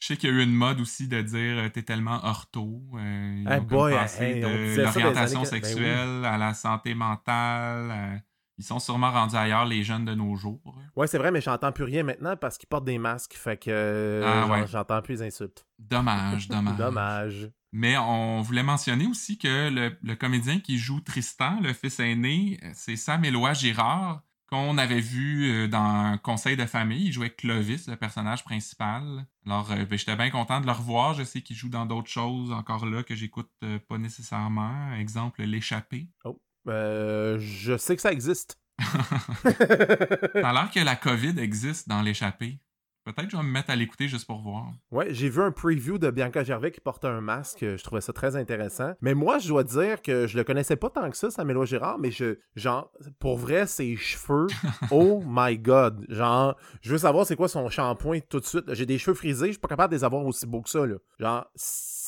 [0.02, 2.82] Je sais qu'il y a eu une mode aussi de dire t'es tellement ortho.
[2.96, 8.20] Euh, ils boy, de l'orientation ben sexuelle à la santé mentale.
[8.58, 10.76] Ils sont sûrement rendus ailleurs, les jeunes de nos jours.
[10.94, 13.34] Ouais, c'est vrai, mais j'entends plus rien maintenant parce qu'ils portent des masques.
[13.34, 15.66] Fait que ah, j'entends plus les insultes.
[15.78, 16.76] Dommage, dommage.
[16.76, 17.50] dommage.
[17.72, 22.96] Mais on voulait mentionner aussi que le, comédien qui joue Tristan, le fils aîné, c'est
[22.96, 27.06] Sam Éloi Girard, qu'on avait vu euh, dans Conseil de famille.
[27.06, 29.26] Il jouait Clovis, le personnage principal.
[29.46, 31.14] Alors, euh, ben, j'étais bien content de le revoir.
[31.14, 34.92] Je sais qu'il joue dans d'autres choses encore là que j'écoute euh, pas nécessairement.
[34.92, 36.10] Exemple, L'échappée.
[36.24, 36.38] Oh.
[36.68, 38.58] Euh, je sais que ça existe.
[38.78, 42.58] ça a l'air que la COVID existe dans l'échappée.
[43.04, 44.70] Peut-être que je vais me mettre à l'écouter juste pour voir.
[44.92, 47.58] Ouais, j'ai vu un preview de Bianca Gervais qui porte un masque.
[47.60, 48.92] Je trouvais ça très intéressant.
[49.00, 51.98] Mais moi, je dois dire que je le connaissais pas tant que ça, Samuel Gérard,
[51.98, 54.46] mais je, genre, pour vrai, ses cheveux,
[54.92, 56.06] oh my god.
[56.10, 58.72] Genre, je veux savoir c'est quoi son shampoing tout de suite.
[58.72, 60.86] J'ai des cheveux frisés, je suis pas capable de les avoir aussi beaux que ça,
[60.86, 60.94] là.
[61.18, 61.44] Genre,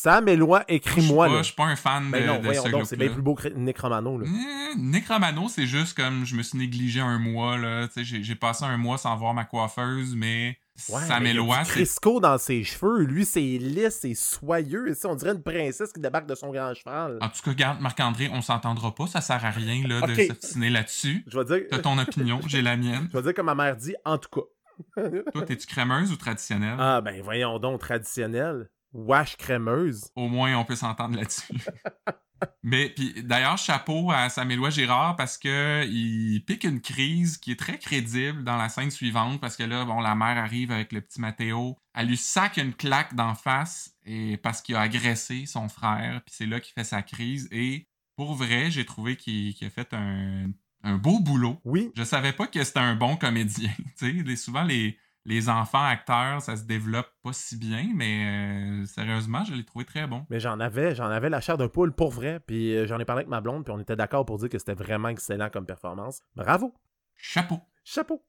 [0.04, 1.38] Sam Éloi, écris-moi.
[1.38, 3.48] Je suis pas un fan ben de, non, de donc, C'est bien plus beau que
[3.48, 4.18] Nick Romano.
[4.18, 4.26] Là.
[4.28, 7.56] Eh, Nick Romano, c'est juste comme je me suis négligé un mois.
[7.56, 7.88] là.
[7.96, 10.58] J'ai passé un mois sans voir ma coiffeuse, mais
[10.90, 11.62] ouais, Sam Éloi.
[11.62, 13.04] Crisco dans ses cheveux.
[13.04, 14.94] Lui, c'est lisse, c'est soyeux.
[15.04, 17.16] On dirait une princesse qui débarque de son grand cheval.
[17.22, 19.06] En tout cas, regarde, Marc-André, on s'entendra pas.
[19.06, 21.24] Ça sert à rien là, de s'obstiner là-dessus.
[21.28, 21.66] Je vais dire.
[21.70, 23.08] T'as ton opinion, j'ai la mienne.
[23.10, 25.02] Je vais dire comme ma mère dit, en tout cas.
[25.32, 26.76] Toi, t'es-tu crémeuse ou traditionnelle?
[26.78, 30.10] Ah, ben voyons donc, traditionnelle wash crémeuse.
[30.16, 31.52] Au moins, on peut s'entendre là-dessus.
[32.62, 37.58] Mais puis d'ailleurs, chapeau à Samuel Girard parce que il pique une crise qui est
[37.58, 41.00] très crédible dans la scène suivante parce que là, bon, la mère arrive avec le
[41.00, 45.68] petit Mathéo, elle lui sac une claque d'en face et parce qu'il a agressé son
[45.68, 49.70] frère, puis c'est là qu'il fait sa crise et pour vrai, j'ai trouvé qu'il a
[49.70, 50.50] fait un,
[50.82, 51.60] un beau boulot.
[51.64, 51.90] Oui.
[51.96, 53.72] Je savais pas que c'était un bon comédien.
[53.98, 58.86] Tu sais, souvent les les enfants acteurs, ça se développe pas si bien, mais euh,
[58.86, 60.26] sérieusement, je l'ai trouvé très bon.
[60.28, 63.04] Mais j'en avais, j'en avais la chair d'un poule pour vrai, puis euh, j'en ai
[63.04, 65.66] parlé avec ma blonde, puis on était d'accord pour dire que c'était vraiment excellent comme
[65.66, 66.20] performance.
[66.36, 66.74] Bravo!
[67.16, 67.60] Chapeau!
[67.84, 68.22] Chapeau!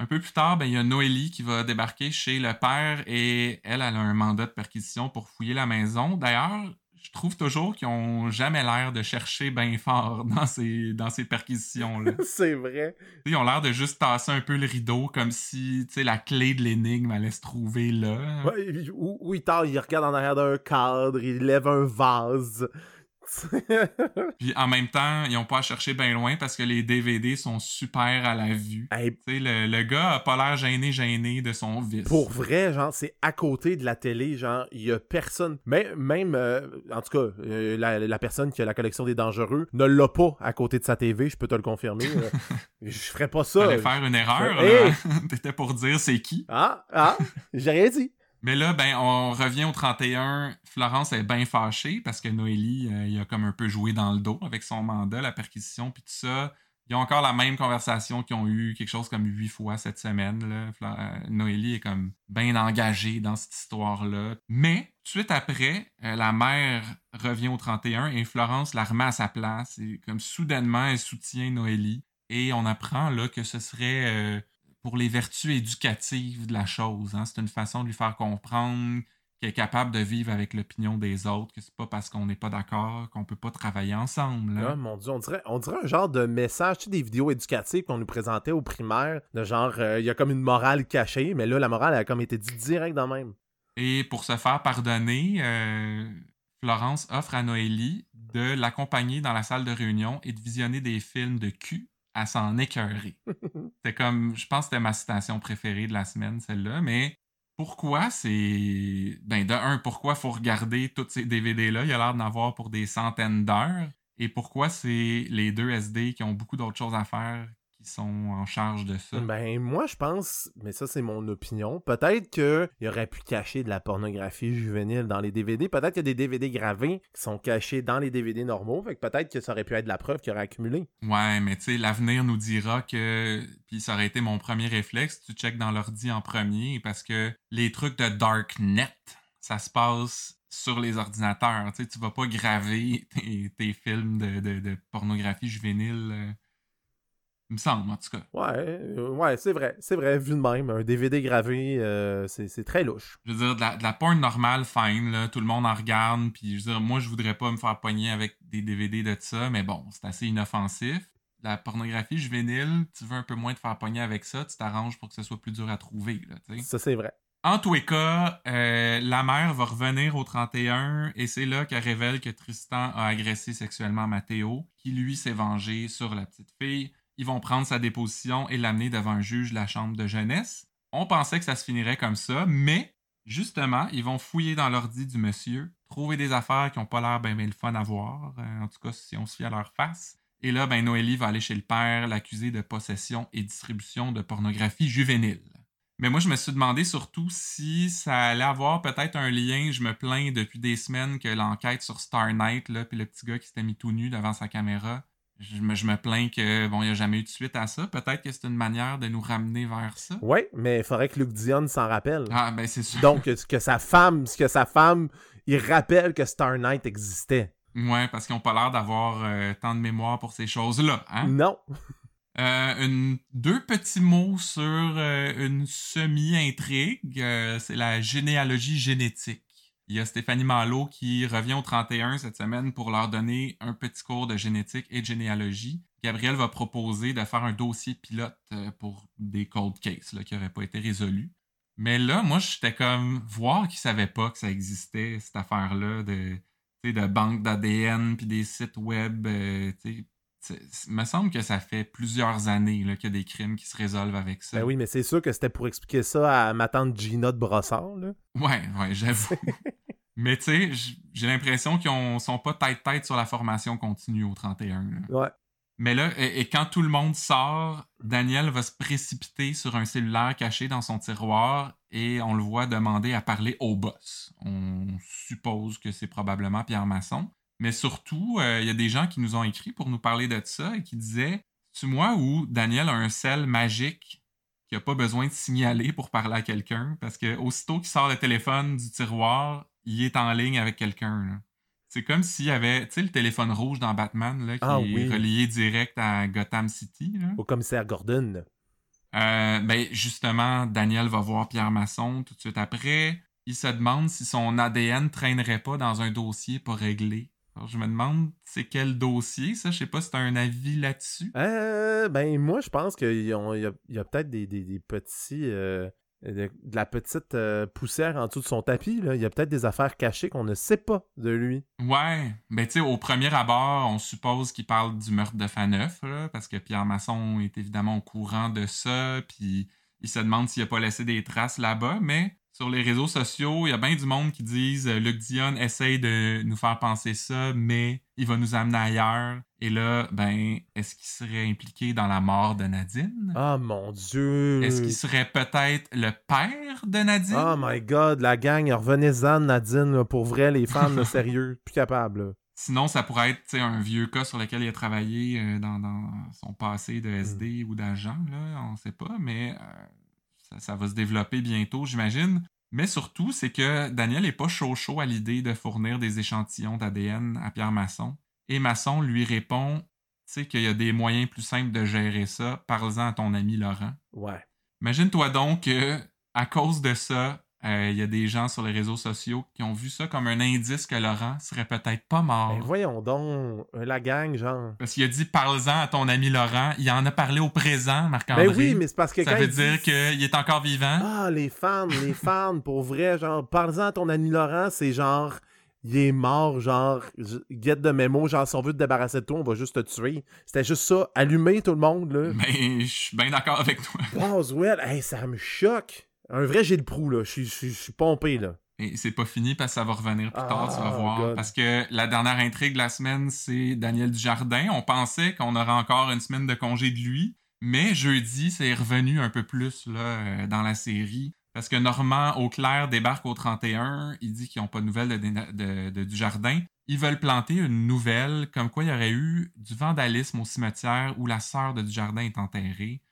[0.00, 3.02] Un peu plus tard, ben, il y a Noélie qui va débarquer chez le père
[3.06, 6.16] et elle, elle a un mandat de perquisition pour fouiller la maison.
[6.16, 6.72] D'ailleurs,
[7.08, 11.24] je trouve toujours qu'ils ont jamais l'air de chercher bien fort dans ces, dans ces
[11.24, 12.12] perquisitions-là.
[12.22, 12.94] c'est vrai.
[13.24, 16.62] Ils ont l'air de juste tasser un peu le rideau comme si la clé de
[16.62, 18.18] l'énigme allait se trouver là.
[18.44, 22.68] Ouais, ou, il, il regarde en arrière d'un cadre, il lève un vase.
[24.38, 27.36] Puis en même temps, ils ont pas à chercher bien loin parce que les DVD
[27.36, 28.88] sont super à la vue.
[28.90, 32.08] le, le, gars a pas l'air gêné, gêné de son vice.
[32.08, 35.58] Pour vrai, genre, c'est à côté de la télé, genre, il y a personne.
[35.66, 39.68] Même, même euh, en tout cas, euh, la, personne qui a la collection des dangereux
[39.72, 42.06] ne l'a pas à côté de sa TV, je peux te le confirmer.
[42.82, 43.64] je ferais pas ça.
[43.64, 44.56] Fallait faire une erreur.
[45.28, 46.44] T'étais pour dire c'est qui.
[46.48, 47.16] Ah, ah,
[47.52, 48.12] j'ai rien dit.
[48.42, 50.56] Mais là, ben, on revient au 31.
[50.64, 54.12] Florence est bien fâchée parce que Noélie, euh, il a comme un peu joué dans
[54.12, 56.54] le dos avec son mandat, la perquisition, puis tout ça.
[56.90, 59.98] Ils ont encore la même conversation qu'ils ont eu quelque chose comme huit fois cette
[59.98, 60.48] semaine.
[60.48, 60.70] Là.
[60.82, 64.36] Euh, Noélie est comme bien engagée dans cette histoire-là.
[64.48, 69.28] Mais, suite après, euh, la mère revient au 31 et Florence la remet à sa
[69.28, 69.78] place.
[69.78, 72.04] Et comme soudainement, elle soutient Noélie.
[72.30, 74.42] Et on apprend là que ce serait
[74.82, 77.14] pour les vertus éducatives de la chose.
[77.14, 77.24] Hein.
[77.24, 79.02] C'est une façon de lui faire comprendre
[79.40, 82.36] qu'elle est capable de vivre avec l'opinion des autres, que c'est pas parce qu'on n'est
[82.36, 84.60] pas d'accord qu'on peut pas travailler ensemble.
[84.66, 87.30] Ah, mon Dieu, on dirait, on dirait un genre de message, tu sais, des vidéos
[87.30, 90.86] éducatives qu'on nous présentait au primaire, de genre, euh, il y a comme une morale
[90.86, 93.34] cachée, mais là, la morale a comme été dit direct dans même.
[93.76, 96.10] Et pour se faire pardonner, euh,
[96.62, 100.98] Florence offre à Noélie de l'accompagner dans la salle de réunion et de visionner des
[100.98, 103.16] films de cul à s'en écœurer.
[103.84, 107.18] c'est comme, je pense que c'était ma citation préférée de la semaine, celle-là, mais
[107.56, 109.18] pourquoi c'est.
[109.22, 111.84] Ben, de un, pourquoi faut regarder tous ces DVD-là?
[111.84, 113.88] Il y a l'air d'en avoir pour des centaines d'heures.
[114.18, 117.48] Et pourquoi c'est les deux SD qui ont beaucoup d'autres choses à faire
[117.82, 119.20] qui sont en charge de ça?
[119.20, 121.80] Ben, moi, je pense, mais ça, c'est mon opinion.
[121.80, 125.68] Peut-être qu'il aurait pu cacher de la pornographie juvénile dans les DVD.
[125.68, 128.82] Peut-être qu'il y a des DVD gravés qui sont cachés dans les DVD normaux.
[128.82, 130.88] Fait que peut-être que ça aurait pu être la preuve qu'il aurait accumulé.
[131.02, 133.42] Ouais, mais tu sais, l'avenir nous dira que.
[133.66, 135.20] Puis ça aurait été mon premier réflexe.
[135.20, 138.88] Tu checkes dans l'ordi en premier parce que les trucs de Darknet,
[139.40, 141.70] ça se passe sur les ordinateurs.
[141.72, 143.06] Tu sais, tu vas pas graver
[143.58, 146.32] tes, films de, de pornographie juvénile euh,
[147.50, 148.22] Il me semble, en tout cas.
[148.34, 149.74] Ouais, euh, ouais, c'est vrai.
[149.80, 150.68] C'est vrai, vu de même.
[150.68, 153.18] Un DVD gravé, euh, c'est c'est très louche.
[153.24, 155.74] Je veux dire, de la, de la porn normale, fine, là, tout le monde en
[155.74, 159.02] regarde, puis je veux dire, moi, je voudrais pas me faire pogner avec des DVD
[159.02, 161.10] de ça, mais bon, c'est assez inoffensif.
[161.42, 164.98] La pornographie juvénile, tu veux un peu moins te faire pogner avec ça, tu t'arranges
[164.98, 166.62] pour que ce soit plus dur à trouver, là, tu sais.
[166.62, 167.12] Ça, c'est vrai.
[167.44, 171.84] En tous les cas, euh, la mère va revenir au 31 et c'est là qu'elle
[171.84, 176.92] révèle que Tristan a agressé sexuellement Mathéo, qui lui s'est vengé sur la petite fille.
[177.18, 180.66] Ils vont prendre sa déposition et l'amener devant un juge de la chambre de jeunesse.
[180.92, 182.94] On pensait que ça se finirait comme ça, mais
[183.26, 187.20] justement, ils vont fouiller dans l'ordi du monsieur, trouver des affaires qui n'ont pas l'air
[187.20, 189.50] bien bien le fun à voir, euh, en tout cas si on se fie à
[189.50, 190.16] leur face.
[190.40, 194.22] Et là, ben, Noélie va aller chez le père, l'accuser de possession et distribution de
[194.22, 195.42] pornographie juvénile.
[195.98, 199.72] Mais moi, je me suis demandé surtout si ça allait avoir peut-être un lien.
[199.72, 203.26] Je me plains depuis des semaines que l'enquête sur Star Night, là, puis le petit
[203.26, 205.02] gars qui s'était mis tout nu devant sa caméra,
[205.38, 207.66] je me, je me plains que bon, il n'y a jamais eu de suite à
[207.66, 207.86] ça.
[207.86, 210.16] Peut-être que c'est une manière de nous ramener vers ça.
[210.20, 212.24] Oui, mais il faudrait que Luc Dion s'en rappelle.
[212.32, 213.00] Ah, ben c'est sûr.
[213.00, 215.08] Donc, que, que sa femme, que sa femme,
[215.46, 217.54] il rappelle que Star Night existait.
[217.76, 221.04] Ouais, parce qu'ils n'ont pas l'air d'avoir euh, tant de mémoire pour ces choses-là.
[221.08, 221.28] Hein?
[221.28, 221.56] Non.
[222.38, 227.22] Euh, une- deux petits mots sur euh, une semi-intrigue.
[227.60, 229.42] c'est la généalogie génétique.
[229.90, 233.72] Il y a Stéphanie Malo qui revient au 31 cette semaine pour leur donner un
[233.72, 235.82] petit cours de génétique et de généalogie.
[236.04, 240.52] Gabriel va proposer de faire un dossier pilote euh, pour des cold cases qui n'auraient
[240.52, 241.32] pas été résolus.
[241.78, 247.06] Mais là, moi, j'étais comme voir qu'ils savaient pas que ça existait, cette affaire-là de,
[247.06, 249.26] banque d'ADN puis des sites web.
[249.26, 249.72] euh,
[250.86, 253.76] Il me semble que ça fait plusieurs années qu'il y a des crimes qui se
[253.76, 254.58] résolvent avec ça.
[254.58, 257.38] Ben oui, mais c'est sûr que c'était pour expliquer ça à ma tante Gina de
[257.38, 257.96] Brossard.
[257.96, 258.12] Là.
[258.34, 259.34] Ouais, ouais, j'avoue.
[260.16, 260.70] mais tu sais,
[261.12, 264.82] j'ai l'impression qu'ils ont- sont pas tête-tête sur la formation continue au 31.
[264.82, 265.20] là.
[265.20, 265.28] Ouais.
[265.80, 269.84] Mais là, et, et quand tout le monde sort, Daniel va se précipiter sur un
[269.84, 274.34] cellulaire caché dans son tiroir et on le voit demander à parler au boss.
[274.44, 277.30] On suppose que c'est probablement Pierre Masson.
[277.58, 280.28] Mais surtout, euh, il y a des gens qui nous ont écrit pour nous parler
[280.28, 284.22] de ça et qui disaient Tu moi où Daniel a un sel magique
[284.68, 286.96] qui a pas besoin de signaler pour parler à quelqu'un?
[287.00, 291.42] Parce que aussitôt qu'il sort le téléphone du tiroir, il est en ligne avec quelqu'un.
[291.88, 294.78] C'est comme s'il y avait, tu sais, le téléphone rouge dans Batman là, qui Ah
[294.78, 297.16] est relié direct à Gotham City.
[297.18, 297.28] là.
[297.38, 298.44] Au commissaire Gordon.
[299.14, 303.22] Euh, ben, justement, Daniel va voir Pierre Masson tout de suite après.
[303.46, 307.30] Il se demande si son ADN traînerait pas dans un dossier pas réglé.
[307.58, 309.70] Alors, je me demande c'est quel dossier, ça?
[309.72, 311.32] Je sais pas si t'as un avis là-dessus.
[311.36, 314.78] Euh, ben, moi, je pense qu'il y a, il y a peut-être des, des- des
[314.78, 315.44] petits.
[315.50, 315.90] euh,
[316.22, 319.00] de, de la petite euh, poussière en dessous de son tapis.
[319.00, 319.14] Là.
[319.14, 321.64] Il y a peut-être des affaires cachées qu'on ne sait pas de lui.
[321.80, 326.00] Ouais, ben tu sais, au premier abord, on suppose qu'il parle du meurtre de Faneuf,
[326.02, 329.68] là, parce que Pierre Masson est évidemment au courant de ça, puis
[330.00, 333.68] il se demande s'il a pas laissé des traces là-bas, mais sur les réseaux sociaux,
[333.68, 336.80] il y a bien du monde qui disent euh, Luc Dion essaye de nous faire
[336.80, 339.36] penser ça, mais il va nous amener ailleurs.
[339.60, 343.32] Et là, ben, est-ce qu'il serait impliqué dans la mort de Nadine?
[343.36, 344.60] Ah, mon Dieu.
[344.64, 347.36] Est-ce qu'il serait peut-être le père de Nadine?
[347.38, 352.20] Oh my god, la gang, revenez-en, Nadine, là, pour vrai, les là, sérieux, plus capable.
[352.20, 352.32] là.
[352.56, 356.10] Sinon, ça pourrait être un vieux cas sur lequel il a travaillé euh, dans, dans
[356.32, 359.86] son passé de SD ou d'agent, là, on sait pas, mais euh,
[360.52, 362.42] ça, ça va se développer bientôt, j'imagine.
[362.70, 366.76] Mais surtout, c'est que Daniel est pas chaud chaud à l'idée de fournir des échantillons
[366.76, 368.16] d'ADN à Pierre Masson.
[368.48, 369.86] Et Masson lui répond, tu
[370.26, 373.56] sais qu'il y a des moyens plus simples de gérer ça, parle-en à ton ami
[373.56, 373.92] Laurent.
[374.12, 374.44] Ouais.
[374.82, 375.98] Imagine-toi donc que,
[376.34, 379.62] à cause de ça, euh, il y a des gens sur les réseaux sociaux qui
[379.64, 382.54] ont vu ça comme un indice que Laurent serait peut-être pas mort.
[382.54, 384.74] Ben, voyons donc, euh, la gang, genre.
[384.78, 386.72] Parce qu'il a dit parle-en à ton ami Laurent.
[386.78, 388.46] Il en a parlé au présent, Marc-André.
[388.46, 390.98] Ben oui, mais c'est parce que Ça quand veut dire dit- qu'il est encore vivant.
[391.02, 395.34] Ah, les fans, les fans, pour vrai, genre, parle-en à ton ami Laurent, c'est genre,
[395.82, 397.02] il est mort, genre,
[397.50, 399.80] guette de mémo, genre, si on veut te débarrasser de toi, on va juste te
[399.80, 400.24] tuer.
[400.46, 402.30] C'était juste ça, allumer tout le monde, là.
[402.34, 404.00] Mais je suis bien d'accord avec toi.
[404.16, 406.04] Roswell, hey, ça me choque.
[406.30, 408.56] Un vrai Gilles Proux, là, je suis- pompé, là.
[408.80, 411.18] Et c'est pas fini parce que ça va revenir plus tard, tu vas Ah, voir.
[411.18, 411.34] God.
[411.36, 414.68] Parce que la dernière intrigue de la semaine, c'est Daniel Dujardin.
[414.70, 417.34] On pensait qu'on aurait encore une semaine de congé de lui.
[417.60, 421.34] Mais jeudi, c'est revenu un peu plus là, euh, dans la série.
[421.54, 424.16] Parce que Normand Auclair débarque au 31.
[424.20, 425.16] Il dit qu'ils n'ont pas de nouvelles de,
[425.52, 426.60] de- de Dujardin.
[426.86, 431.14] Ils veulent planter une nouvelle comme quoi il y aurait eu du vandalisme au cimetière
[431.18, 433.02] où la sœur de Dujardin est enterrée.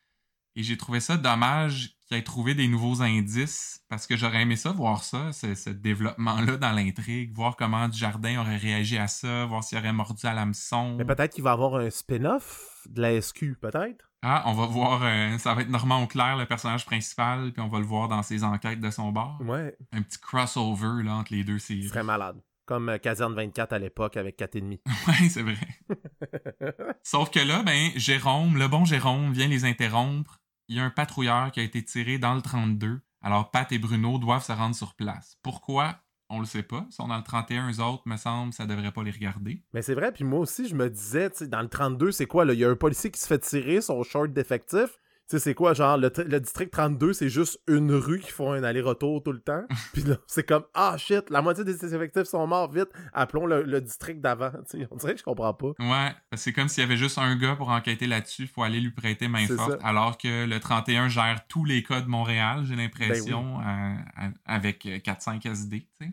[0.55, 4.57] Et j'ai trouvé ça dommage qu'il ait trouvé des nouveaux indices parce que j'aurais aimé
[4.57, 9.45] ça, voir ça, ce, ce développement-là dans l'intrigue, voir comment Dujardin aurait réagi à ça,
[9.47, 10.97] voir s'il aurait mordu à l'hameçon.
[10.97, 14.11] Mais peut-être qu'il va y avoir un spin-off de la SQ, peut-être?
[14.23, 17.69] Ah, on va voir, euh, ça va être Normand Auclair, le personnage principal, puis on
[17.69, 19.39] va le voir dans ses enquêtes de son bar.
[19.43, 21.89] Ouais, Un petit crossover là, entre les deux séries.
[21.89, 22.41] serait malade.
[22.65, 24.81] Comme euh, Caserne 24 à l'époque avec 4,5.
[25.07, 25.59] Ouais, c'est vrai.
[27.05, 30.41] Sauf que là, ben, Jérôme, le bon Jérôme, vient les interrompre.
[30.69, 33.01] Il y a un patrouilleur qui a été tiré dans le 32.
[33.23, 35.39] Alors, Pat et Bruno doivent se rendre sur place.
[35.43, 35.97] Pourquoi?
[36.29, 36.85] On le sait pas.
[36.91, 39.63] Ils sont dans le 31, eux autres, me semble, ça devrait pas les regarder.
[39.73, 42.53] Mais c'est vrai, puis moi aussi, je me disais, dans le 32, c'est quoi, là?
[42.53, 44.99] Il y a un policier qui se fait tirer, son short d'effectif.
[45.29, 48.53] Tu sais, c'est quoi, genre, le, le district 32, c'est juste une rue qui font
[48.53, 49.65] un aller-retour tout le temps.
[49.93, 53.63] Puis là, c'est comme, ah shit, la moitié des effectifs sont morts, vite, appelons le,
[53.65, 54.53] le district d'avant.
[54.71, 55.73] Tu sais, on dirait que je comprends pas.
[55.81, 58.81] Ouais, c'est comme s'il y avait juste un gars pour enquêter là-dessus, il faut aller
[58.81, 59.87] lui prêter main forte, ça.
[59.87, 64.31] alors que le 31 gère tous les cas de Montréal, j'ai Ben l'impression, euh, à-
[64.45, 66.13] avec euh, 4-5 SD, tu sais.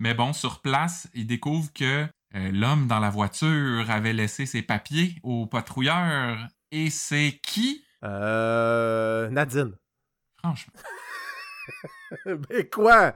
[0.00, 4.62] Mais bon, sur place, il découvre que euh, l'homme dans la voiture avait laissé ses
[4.62, 6.48] papiers au patrouilleur.
[6.72, 7.83] Et c'est qui?
[8.04, 9.28] Euh.
[9.30, 9.76] Nadine.
[10.38, 10.72] Franchement.
[12.26, 13.14] Mais quoi?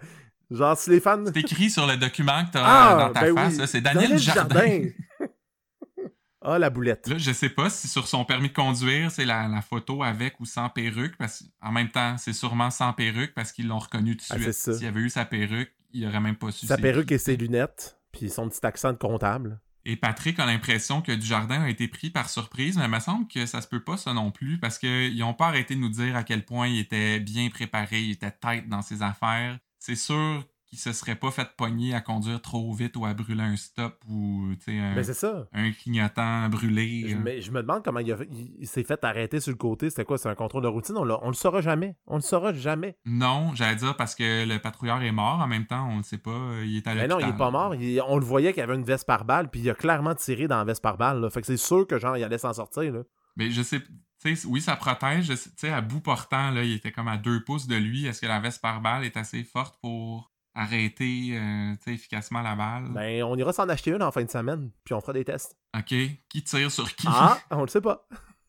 [0.51, 1.24] Genre, si les fans.
[1.27, 3.68] C'est écrit sur le document que t'as Ah, euh, dans ta ben face, oui.
[3.68, 4.55] c'est Daniel, Jardin.
[4.55, 4.88] Jardin.
[6.42, 7.07] ah, la boulette.
[7.09, 10.40] Là, je sais pas si sur son permis de conduire, c'est la, la photo avec
[10.40, 14.16] ou sans perruque, parce qu'en même temps, c'est sûrement sans perruque parce qu'ils l'ont reconnu
[14.16, 14.74] tout de Ah, suite.
[14.77, 16.66] S'il avait eu sa perruque, il aurait même pas su.
[16.66, 17.14] Sa perruque qui.
[17.14, 19.61] et ses lunettes, puis son petit accent de comptable.
[19.90, 23.27] Et Patrick a l'impression que Dujardin a été pris par surprise, mais il me semble
[23.27, 25.88] que ça se peut pas ça non plus, parce qu'ils ont pas arrêté de nous
[25.88, 29.59] dire à quel point il était bien préparé, il était tête dans ses affaires.
[29.79, 33.42] C'est sûr qu'il se serait pas fait pogner à conduire trop vite ou à brûler
[33.42, 35.46] un stop ou tu sais, un, c'est ça.
[35.52, 37.04] un clignotant brûlé.
[37.09, 37.18] Je, euh.
[37.18, 38.14] me, je me demande comment il,
[38.61, 39.88] il- s'est fait arrêter sur le côté.
[39.88, 40.18] C'était quoi?
[40.18, 40.96] C'est un contrôle de routine?
[40.98, 41.96] On, on le saura jamais.
[42.07, 42.96] On le saura jamais.
[43.07, 45.40] Non, j'allais dire parce que le patrouilleur est mort.
[45.40, 46.38] En même temps, on ne sait pas.
[46.64, 47.09] Il est à Mais l'hôpital.
[47.09, 47.74] Ben non, il est pas mort.
[47.74, 50.48] Il- on le voyait qu'il avait une veste par balle, puis il a clairement tiré
[50.48, 51.20] dans la veste par balle.
[51.20, 51.31] là.
[51.31, 52.92] Fait que c'est sûr que genre, il allait s'en sortir.
[52.92, 53.00] Là.
[53.37, 55.24] Mais je sais, tu sais, oui, ça protège.
[55.26, 57.76] je sais- Tu sais, à bout portant, là, il était comme à deux pouces de
[57.76, 58.04] lui.
[58.07, 62.88] Est-ce que la veste par balle est assez forte pour arrêter euh, efficacement la balle?
[62.90, 65.56] Ben, on ira s'en acheter une en fin de semaine, puis on fera des tests.
[65.76, 65.94] OK.
[66.28, 67.06] Qui tire sur qui?
[67.08, 68.06] Ah, on le sait pas.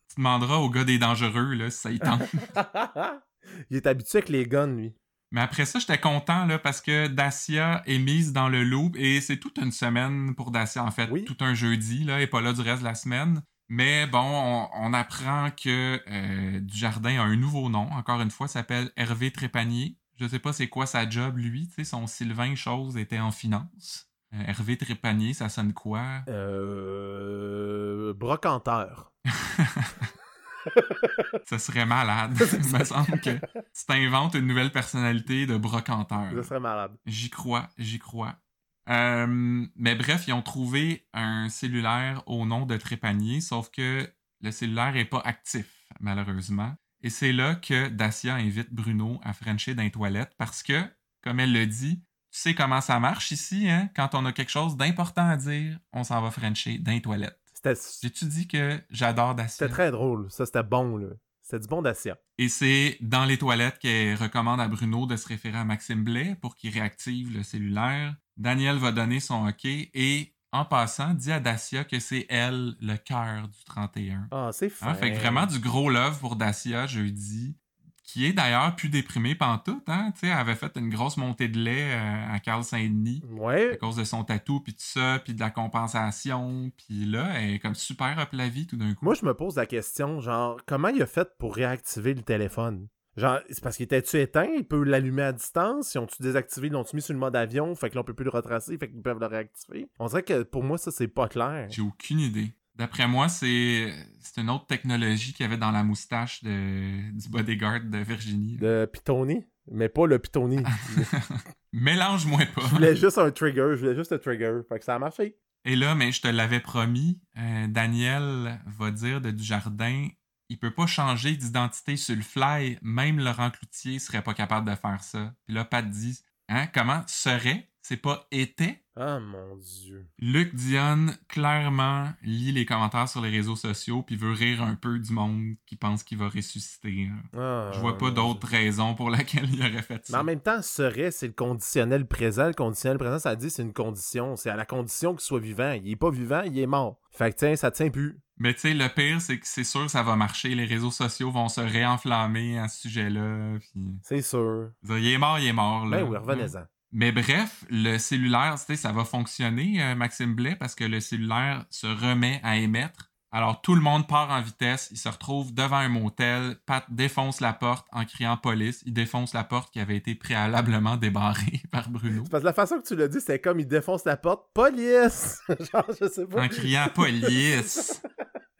[0.09, 2.21] tu demanderas au gars des dangereux, là, si ça y tente.
[3.69, 4.93] il est habitué avec les guns, lui.
[5.31, 9.21] Mais après ça, j'étais content là, parce que Dacia est mise dans le loop et
[9.21, 11.23] c'est toute une semaine pour Dacia, en fait, Oui.
[11.25, 13.43] tout un jeudi, là, et pas là du reste de la semaine.
[13.71, 18.47] Mais bon, on, on apprend que euh, Dujardin a un nouveau nom, encore une fois,
[18.47, 19.95] s'appelle Hervé Trépanier.
[20.19, 23.31] Je sais pas c'est quoi sa job, lui, tu sais, son Sylvain Chose était en
[23.31, 24.09] finance.
[24.33, 26.23] Euh, Hervé Trépanier, ça sonne quoi?
[26.27, 28.13] Euh...
[28.13, 29.13] Brocanteur.
[31.45, 32.37] Ça serait malade.
[32.53, 33.29] Il me semble que
[33.73, 36.31] tu t'inventes une nouvelle personnalité de brocanteur.
[36.35, 36.91] Ça serait malade.
[37.05, 38.35] J'y crois, j'y crois.
[38.89, 44.51] Euh, mais bref, ils ont trouvé un cellulaire au nom de Trépanier, sauf que le
[44.51, 46.75] cellulaire n'est pas actif, malheureusement.
[47.01, 50.81] Et c'est là que Dacia invite Bruno à Frencher dans les toilettes parce que,
[51.21, 53.89] comme elle le dit, tu sais comment ça marche ici, hein?
[53.95, 57.39] Quand on a quelque chose d'important à dire, on s'en va Frencher dans les toilettes.
[57.53, 59.67] C'était J'ai-tu dit que j'adore Dacia?
[59.67, 60.29] c'était très drôle.
[60.29, 61.07] Ça, c'était bon, là.
[61.41, 62.17] C'était du bon Dacia.
[62.37, 66.37] Et c'est dans les toilettes qu'elle recommande à Bruno de se référer à Maxime Blais
[66.41, 68.15] pour qu'il réactive le cellulaire.
[68.37, 72.95] Daniel va donner son OK et, en passant, dit à Dacia que c'est elle le
[72.97, 74.27] cœur du 31.
[74.31, 74.87] Ah, c'est fin.
[74.89, 77.55] Hein, fait que vraiment du gros love pour Dacia jeudi,
[78.03, 79.87] qui est d'ailleurs plus déprimée pantoute.
[79.87, 80.11] Hein?
[80.15, 83.33] Tu sais, elle avait fait une grosse montée de lait euh, à Carl Saint-Denis à
[83.33, 83.77] Ouais.
[83.79, 86.71] cause de son tatou, puis tout ça, puis de la compensation.
[86.77, 89.05] Puis là, elle est comme super up la vie tout d'un coup.
[89.05, 92.87] Moi, je me pose la question, genre, comment il a fait pour réactiver le téléphone?
[93.19, 94.47] Genre, c'est parce qu'il était-tu éteint?
[94.57, 95.93] Il peut l'allumer à distance?
[95.93, 96.67] Ils ont-tu désactivé?
[96.67, 97.75] Ils l'ont-tu mis sur le mode avion?
[97.75, 98.77] Fait que là, on peut plus le retracer?
[98.77, 99.89] Fait qu'ils peuvent le réactiver?
[99.99, 101.67] On dirait que pour moi, ça, c'est pas clair.
[101.69, 102.53] J'ai aucune idée.
[102.75, 107.27] D'après moi, c'est c'est une autre technologie qu'il y avait dans la moustache de, du
[107.29, 108.57] bodyguard de Virginie.
[108.61, 109.45] Le Pitoni?
[109.69, 110.63] Mais pas le Pitoni.
[111.73, 112.67] Mélange-moi je pas.
[112.67, 113.71] voulais juste un trigger.
[113.71, 114.61] Je voulais juste un trigger.
[114.67, 115.35] Fait que ça a marché.
[115.65, 120.07] Et là, mais je te l'avais promis, euh, Daniel va dire de Dujardin,
[120.49, 124.75] il peut pas changer d'identité sur le fly, même Laurent Cloutier serait pas capable de
[124.75, 125.33] faire ça.
[125.45, 127.68] Puis là, Pat dit, hein, comment serait?
[127.89, 128.83] C'est pas était?
[128.95, 130.05] Ah, mon Dieu.
[130.19, 134.99] Luc Dionne, clairement, lit les commentaires sur les réseaux sociaux puis veut rire un peu
[134.99, 137.09] du monde qui pense qu'il va ressusciter.
[137.11, 137.23] hein.
[137.35, 140.21] Ah, Je vois pas d'autre raison pour laquelle il aurait fait Mais ça.
[140.21, 142.45] en même temps, serait, c'est le conditionnel présent.
[142.45, 144.35] Le conditionnel présent, ça dit c'est une condition.
[144.35, 145.71] C'est à la condition qu'il soit vivant.
[145.71, 146.99] Il est pas vivant, il est mort.
[147.09, 148.19] Fait que tiens, ça tient plus.
[148.37, 150.53] Mais tu sais, le pire, c'est que c'est sûr que ça va marcher.
[150.53, 153.57] Les réseaux sociaux vont se réenflammer à ce sujet-là.
[154.03, 154.69] C'est sûr.
[154.87, 155.87] Il est mort, il est mort.
[155.87, 156.03] Là.
[156.03, 156.65] Ben oui, revenez-en.
[156.91, 160.99] Mais bref, le cellulaire, tu sais, ça va fonctionner, euh, Maxime Blais, parce que le
[160.99, 163.09] cellulaire se remet à émettre.
[163.31, 167.41] Alors tout le monde part en vitesse, il se retrouve devant un motel, Pat défonce
[167.41, 171.91] la porte en criant police, il défonce la porte qui avait été préalablement débarrée par
[171.91, 172.23] Bruno.
[172.31, 175.41] Parce que la façon que tu l'as dit, c'est comme il défonce la porte, police!
[175.47, 176.43] Genre, je sais pas.
[176.43, 178.01] En criant police.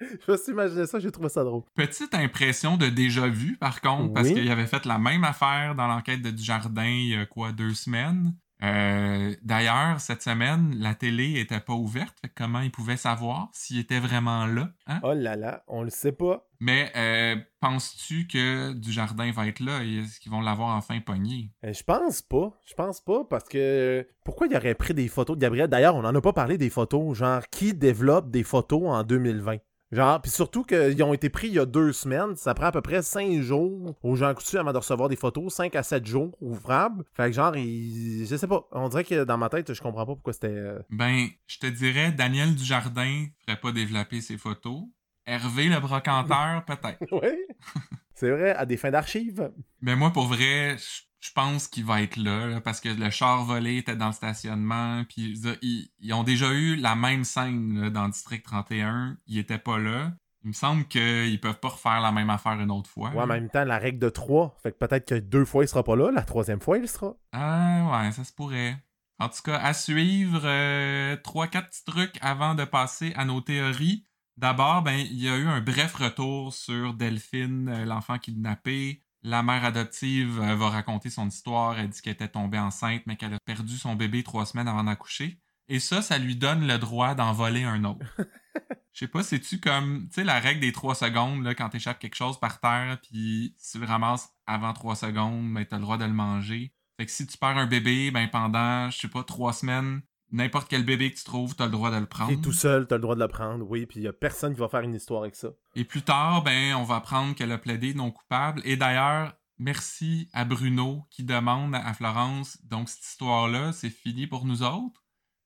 [0.02, 1.64] je me suis imaginé ça, j'ai trouvé ça drôle.
[1.76, 5.88] Petite impression de déjà vu, par contre, parce qu'il avait fait la même affaire dans
[5.88, 8.34] l'enquête de Dujardin il y a quoi, deux semaines.
[8.62, 12.18] Euh, D'ailleurs, cette semaine, la télé était pas ouverte.
[12.22, 14.70] Fait comment il pouvait savoir s'il était vraiment là?
[14.88, 15.00] Hein?
[15.04, 16.46] Oh là là, on le sait pas.
[16.60, 19.82] Mais euh, penses-tu que Dujardin va être là?
[19.86, 21.54] Et est-ce qu'ils vont l'avoir enfin pogné?
[21.64, 22.52] Euh, Je pense pas.
[22.66, 25.70] Je pense pas parce que pourquoi il aurait pris des photos de Gabriel?
[25.70, 27.18] D'ailleurs, on en a pas parlé des photos.
[27.18, 29.56] Genre, qui développe des photos en 2020
[29.92, 32.36] Genre, puis surtout qu'ils ont été pris il y a deux semaines.
[32.36, 35.52] Ça prend à peu près cinq jours aux gens coutus avant de recevoir des photos.
[35.54, 37.04] Cinq à sept jours ouvrables.
[37.16, 38.26] Fait que genre, il...
[38.28, 38.68] je sais pas.
[38.72, 40.48] On dirait que dans ma tête, je comprends pas pourquoi c'était.
[40.48, 44.82] euh, Ben, je te dirais, Daniel Dujardin ferait pas développer ses photos.
[45.26, 47.00] Hervé le brocanteur, peut-être.
[47.12, 47.38] Oui.
[48.14, 49.50] C'est vrai, à des fins d'archives.
[49.82, 53.10] Mais moi, pour vrai, je- je pense qu'il va être là, là, parce que le
[53.10, 57.82] char volé était dans le stationnement, puis ils, ils ont déjà eu la même scène
[57.82, 60.12] là, dans District 31, ils étaient pas là.
[60.44, 63.10] Il me semble qu'ils peuvent pas refaire la même affaire une autre fois.
[63.10, 64.56] Ouais, en même temps, la règle de trois.
[64.64, 66.12] Fait que peut-être que deux fois, il sera pas là.
[66.12, 67.16] La troisième fois, il sera.
[67.34, 68.78] Ah ouais, ça se pourrait.
[69.20, 73.42] En tout cas, à suivre, euh, trois, quatre petits trucs avant de passer à nos
[73.42, 74.06] théories.
[74.38, 79.04] D'abord, ben, il y a eu un bref retour sur Delphine, euh, l'enfant kidnappé.
[79.22, 81.78] La mère adoptive euh, va raconter son histoire.
[81.78, 84.84] Elle dit qu'elle était tombée enceinte, mais qu'elle a perdu son bébé trois semaines avant
[84.84, 85.42] d'accoucher.
[85.68, 88.06] Et ça, ça lui donne le droit d'en voler un autre.
[88.94, 92.00] Je sais pas, c'est-tu comme, tu sais, la règle des trois secondes, là, quand t'échappes
[92.00, 95.84] quelque chose par terre, puis si tu le ramasses avant trois secondes, ben, t'as le
[95.84, 96.74] droit de le manger.
[96.98, 100.02] Fait que si tu perds un bébé, ben, pendant, je sais pas, trois semaines,
[100.32, 102.30] n'importe quel bébé que tu trouves, t'as le droit de le prendre.
[102.36, 103.66] T'es tout seul, t'as le droit de le prendre.
[103.70, 105.50] Oui, puis il y a personne qui va faire une histoire avec ça.
[105.76, 108.62] Et plus tard, ben, on va apprendre qu'elle a plaidé non coupable.
[108.66, 114.46] Et d'ailleurs, merci à Bruno qui demande à Florence, donc cette histoire-là, c'est fini pour
[114.46, 115.04] nous autres?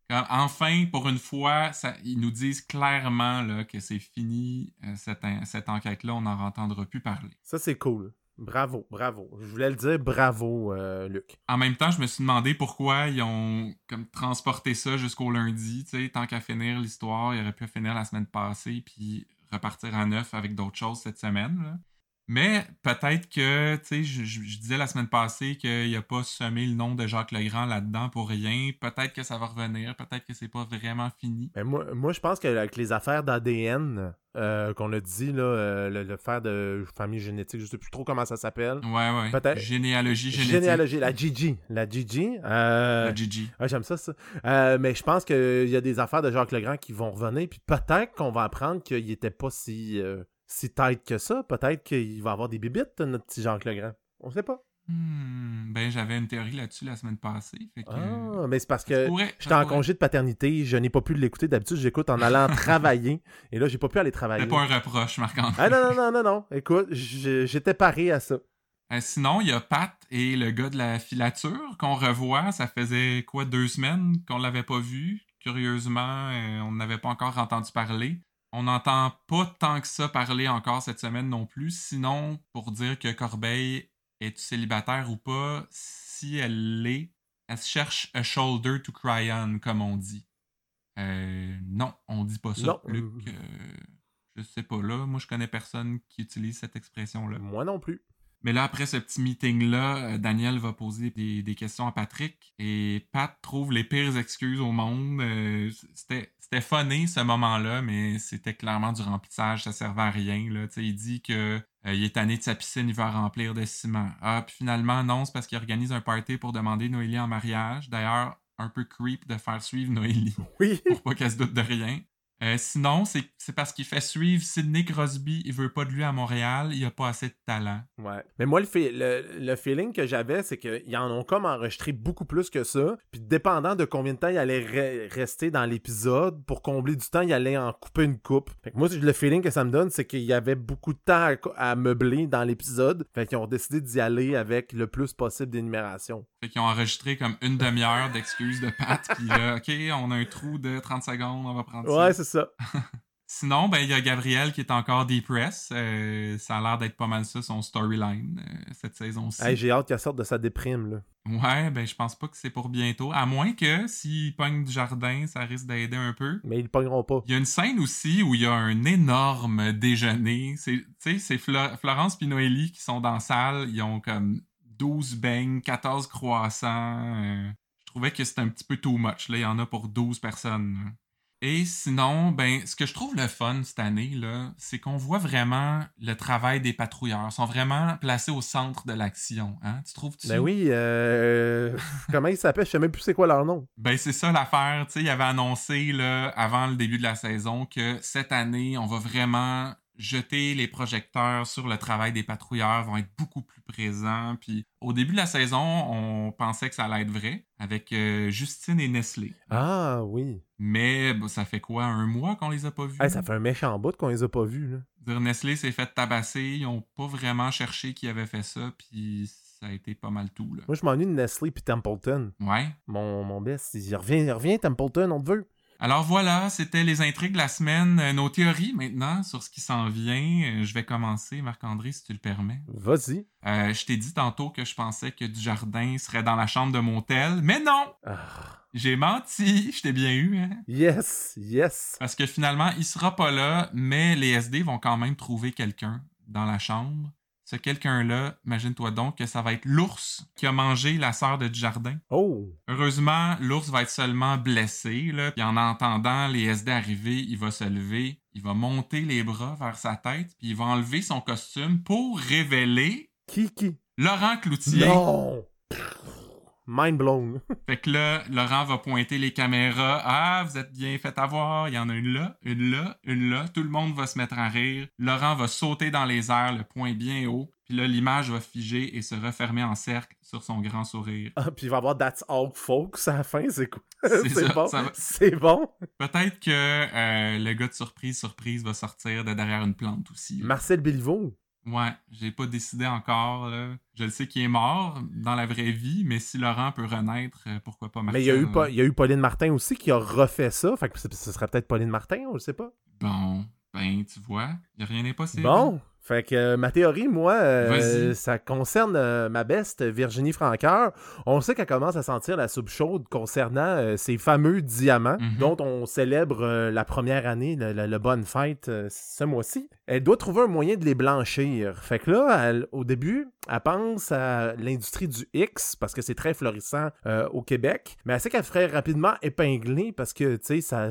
[0.09, 4.93] Quand- enfin, pour une fois, ça- ils nous disent clairement là, que c'est fini, euh,
[4.97, 7.31] cette, cette enquête-là, on n'en entendra plus parler.
[7.41, 8.13] Ça, c'est cool.
[8.37, 9.29] Bravo, bravo.
[9.39, 11.37] Je voulais le dire, bravo, euh, Luc.
[11.47, 15.85] En même temps, je me suis demandé pourquoi ils ont comme transporté ça jusqu'au lundi.
[16.11, 20.33] Tant qu'à finir l'histoire, il aurait pu finir la semaine passée puis repartir à neuf
[20.33, 21.79] avec d'autres choses cette semaine.
[22.27, 26.23] Mais peut-être que, tu sais, je, je- je disais la semaine passée qu'il a pas
[26.23, 28.69] semé le nom de Jacques Legrand là-dedans pour rien.
[28.79, 29.93] Peut-être que ça va revenir.
[29.95, 31.51] Peut-être que c'est pas vraiment fini.
[31.55, 35.89] Mais moi, moi, je pense qu'avec les affaires d'ADN euh, qu'on a dit, là, euh,
[35.89, 38.77] le, le faire de famille génétique, je sais plus trop comment ça s'appelle.
[38.85, 39.29] Ouais, ouais.
[39.31, 39.59] Peut-être.
[39.59, 40.53] Généalogie génétique.
[40.53, 41.57] Généalogie, la Gigi.
[41.69, 42.37] La Gigi.
[42.45, 43.51] Euh, La Gigi.
[43.59, 44.13] ah, J'aime ça, ça.
[44.79, 47.59] Mais je pense qu'il y a des affaires de Jacques Legrand qui vont revenir, puis
[47.65, 50.01] peut-être qu'on va apprendre qu'il était pas si,
[50.47, 51.43] si tête que ça.
[51.43, 53.93] Peut-être qu'il va avoir des bibites, notre petit Jacques Legrand.
[54.19, 54.63] On sait pas.
[54.87, 57.69] Hmm, ben, j'avais une théorie là-dessus la semaine passée.
[57.73, 60.99] Fait que, Ah, mais c'est parce que j'étais en congé de paternité, je n'ai pas
[61.01, 61.47] pu l'écouter.
[61.47, 63.21] D'habitude, j'écoute en allant travailler.
[63.53, 64.43] Et là, j'ai pas pu aller travailler.
[64.43, 65.53] C'était pas un reproche, Marc-André.
[65.57, 66.45] Ah non, non, non, non, non.
[66.51, 68.35] Écoute, j'étais paré à ça.
[68.91, 72.51] Euh, sinon, il y a Pat et le gars de la filature qu'on revoit.
[72.51, 75.21] Ça faisait quoi, deux semaines qu'on l'avait pas vu?
[75.39, 78.19] Curieusement, euh, on n'avait pas encore entendu parler.
[78.55, 81.71] On n'entend pas tant que ça parler encore cette semaine non plus.
[81.71, 83.89] Sinon, pour dire que Corbeil
[84.19, 87.11] est célibataire ou pas, si elle l'est,
[87.47, 90.27] elle se cherche a shoulder to cry on, comme on dit.
[90.99, 92.81] Euh, non, on dit pas ça, Non.
[92.85, 93.27] Luc.
[93.27, 93.31] euh,
[94.35, 95.07] je sais pas là.
[95.07, 97.39] Moi, je connais personne qui utilise cette expression-là.
[97.39, 98.05] Moi non plus.
[98.43, 102.53] Mais là, après ce petit meeting-là, euh, Daniel va poser des, des questions à Patrick
[102.59, 105.21] et Pat trouve les pires excuses au monde.
[105.21, 110.49] Euh, c'était, c'était funné ce moment-là, mais c'était clairement du remplissage, ça servait à rien.
[110.51, 110.67] Là.
[110.75, 114.11] Il dit que euh, il est tanné de sa piscine, il va remplir de ciment.
[114.21, 117.89] Ah, puis finalement, non, c'est parce qu'il organise un party pour demander Noélie en mariage.
[117.89, 120.81] D'ailleurs, un peu creep de faire suivre Noélie Oui.
[120.89, 122.01] pour pas qu'elle se doute de rien.
[122.41, 126.03] Euh, sinon, c'est, c'est parce qu'il fait suivre Sidney Crosby, il veut pas de lui
[126.03, 127.81] à Montréal, il a pas assez de talent.
[127.97, 128.23] Ouais.
[128.39, 132.25] Mais moi, le, le, le feeling que j'avais, c'est qu'ils en ont comme enregistré beaucoup
[132.25, 132.97] plus que ça.
[133.11, 137.07] Puis dépendant de combien de temps il allait re- rester dans l'épisode, pour combler du
[137.07, 138.49] temps, il allait en couper une coupe.
[138.63, 140.99] Fait que moi, le feeling que ça me donne, c'est qu'il y avait beaucoup de
[141.05, 143.07] temps à, meubler dans l'épisode.
[143.13, 146.25] Fait qu'ils ont décidé d'y aller avec le plus possible d'énumération.
[146.41, 150.15] Fait qu'ils ont enregistré comme une demi-heure d'excuses de Pat, puis là, OK, on a
[150.15, 152.22] un trou de 30 secondes, on va prendre ça.
[152.23, 152.47] C'est ça.
[153.25, 155.69] Sinon, ben il y a Gabriel qui est encore depress.
[155.71, 159.41] Euh, ça a l'air d'être pas mal ça, son storyline, euh, cette saison-ci.
[159.43, 161.01] Hey, J'ai hâte qu'elle sorte de sa déprime, là.
[161.25, 163.11] Ouais, ben je pense pas que c'est pour bientôt.
[163.13, 166.41] À moins que s'il pogne du jardin, ça risque d'aider un peu.
[166.43, 167.21] Mais ils pogneront pas.
[167.25, 170.55] Il y a une scène aussi où il y a un énorme déjeuner.
[170.63, 173.67] Tu sais, c'est Flo- Florence Noélie qui sont dans la salle.
[173.69, 174.41] Ils ont comme
[174.77, 177.15] 12 beignes, 14 croissants.
[177.15, 177.49] euh,
[177.79, 179.29] je trouvais que c'était un petit peu too much.
[179.29, 180.73] Là, il y en a pour 12 personnes.
[180.83, 180.91] là.
[181.45, 184.13] Et sinon, ben, ce que je trouve le fun cette année,
[184.57, 187.27] c'est qu'on voit vraiment le travail des patrouilleurs.
[187.29, 189.57] Ils sont vraiment placés au centre de l'action.
[189.61, 189.81] Hein?
[189.85, 190.29] Tu trouves-tu?
[190.29, 191.77] Ben oui, euh...
[192.13, 192.65] comment ils s'appellent?
[192.65, 193.67] Je sais même plus c'est quoi leur nom.
[193.75, 197.15] Ben c'est ça l'affaire, tu sais, il avait annoncé là, avant le début de la
[197.15, 202.83] saison que cette année, on va vraiment jeter les projecteurs sur le travail des patrouilleurs,
[202.85, 204.35] vont être beaucoup plus présents.
[204.39, 208.29] Puis au début de la saison, on pensait que ça allait être vrai avec euh,
[208.29, 209.33] Justine et Nestlé.
[209.49, 210.41] Ah oui.
[210.57, 212.97] Mais bah, ça fait quoi, un mois qu'on les a pas vus?
[213.01, 214.77] Hey, ça fait un méchant bout qu'on les a pas vus, là.
[215.01, 219.29] Dire Nestlé s'est fait tabasser, ils ont pas vraiment cherché qui avait fait ça, puis
[219.59, 220.55] ça a été pas mal tout.
[220.55, 220.63] Là.
[220.67, 222.31] Moi, je m'ennuie de Nestlé puis Templeton.
[222.39, 222.67] Ouais.
[222.87, 225.49] Mon, mon best, il revient, il revient, Templeton, on te veut.
[225.79, 227.99] Alors voilà, c'était les intrigues de la semaine.
[227.99, 230.13] Euh, nos théories maintenant sur ce qui s'en vient.
[230.45, 232.61] Euh, je vais commencer, Marc-André, si tu le permets.
[232.67, 233.27] Vas-y.
[233.45, 236.79] Euh, je t'ai dit tantôt que je pensais que Dujardin serait dans la chambre de
[236.79, 237.93] motel, mais non!
[238.05, 238.63] Ah.
[238.73, 240.49] J'ai menti, je t'ai bien eu, hein?
[240.67, 241.95] Yes, yes.
[241.99, 246.01] Parce que finalement, il sera pas là, mais les SD vont quand même trouver quelqu'un
[246.27, 247.11] dans la chambre.
[247.53, 251.47] Ce quelqu'un-là, imagine-toi donc que ça va être l'ours qui a mangé la sœur de
[251.47, 251.99] Dujardin.
[252.09, 252.51] Oh.
[252.67, 257.51] Heureusement, l'ours va être seulement blessé, là, puis en entendant les SD arriver, il va
[257.51, 261.21] se lever, il va monter les bras vers sa tête, puis il va enlever son
[261.21, 263.77] costume pour révéler Qui, qui?
[263.99, 264.87] Laurent Cloutier.
[264.87, 265.45] Non!
[266.65, 267.41] Mind blown.
[267.67, 270.01] Fait que là, Laurent va pointer les caméras.
[270.05, 271.67] Ah, vous êtes bien fait avoir.
[271.67, 273.47] Il y en a une là, une là, une là.
[273.49, 274.87] Tout le monde va se mettre à rire.
[274.97, 277.51] Laurent va sauter dans les airs, le poing bien haut.
[277.65, 281.31] Puis là, l'image va figer et se refermer en cercle sur son grand sourire.
[281.37, 283.81] Ah, puis il va avoir That's All Folks à la fin, c'est cool.
[284.03, 284.65] C'est bon.
[284.67, 285.67] va- C'est bon.
[285.97, 290.39] Peut-être que euh, le gars de surprise, surprise va sortir de derrière une plante aussi.
[290.39, 290.45] là.
[290.47, 291.37] Marcel Béliveau.
[291.65, 293.47] Ouais, j'ai pas décidé encore.
[293.49, 293.69] là.
[293.95, 297.43] Je le sais qu'il est mort dans la vraie vie, mais si Laurent peut renaître,
[297.47, 298.19] euh, pourquoi pas Marcel?
[298.21, 298.51] Mais il y, a eu?
[298.51, 300.75] Pa- il y a eu Pauline Martin aussi qui a refait ça.
[300.75, 302.71] Fait que ce serait peut-être Pauline Martin, on le sait pas.
[302.99, 305.43] Bon, ben, tu vois, y a rien d'impossible.
[305.43, 305.79] Bon.
[306.05, 310.91] Fait que euh, ma théorie, moi, euh, ça concerne euh, ma beste, Virginie Francoeur.
[311.25, 315.37] On sait qu'elle commence à sentir la soupe chaude concernant ces fameux diamants Mhm.
[315.39, 319.69] dont on célèbre la première année, le, le- le bonne fête ce mois-ci.
[319.87, 321.77] Elle doit trouver un moyen de les blanchir.
[321.81, 326.15] Fait que là, elle- au début, elle pense à l'industrie du X parce que c'est
[326.15, 326.89] très florissant
[327.31, 327.95] au Québec.
[328.05, 330.89] Mais elle sait qu'elle ferait rapidement épingler parce que, tu sais, ça,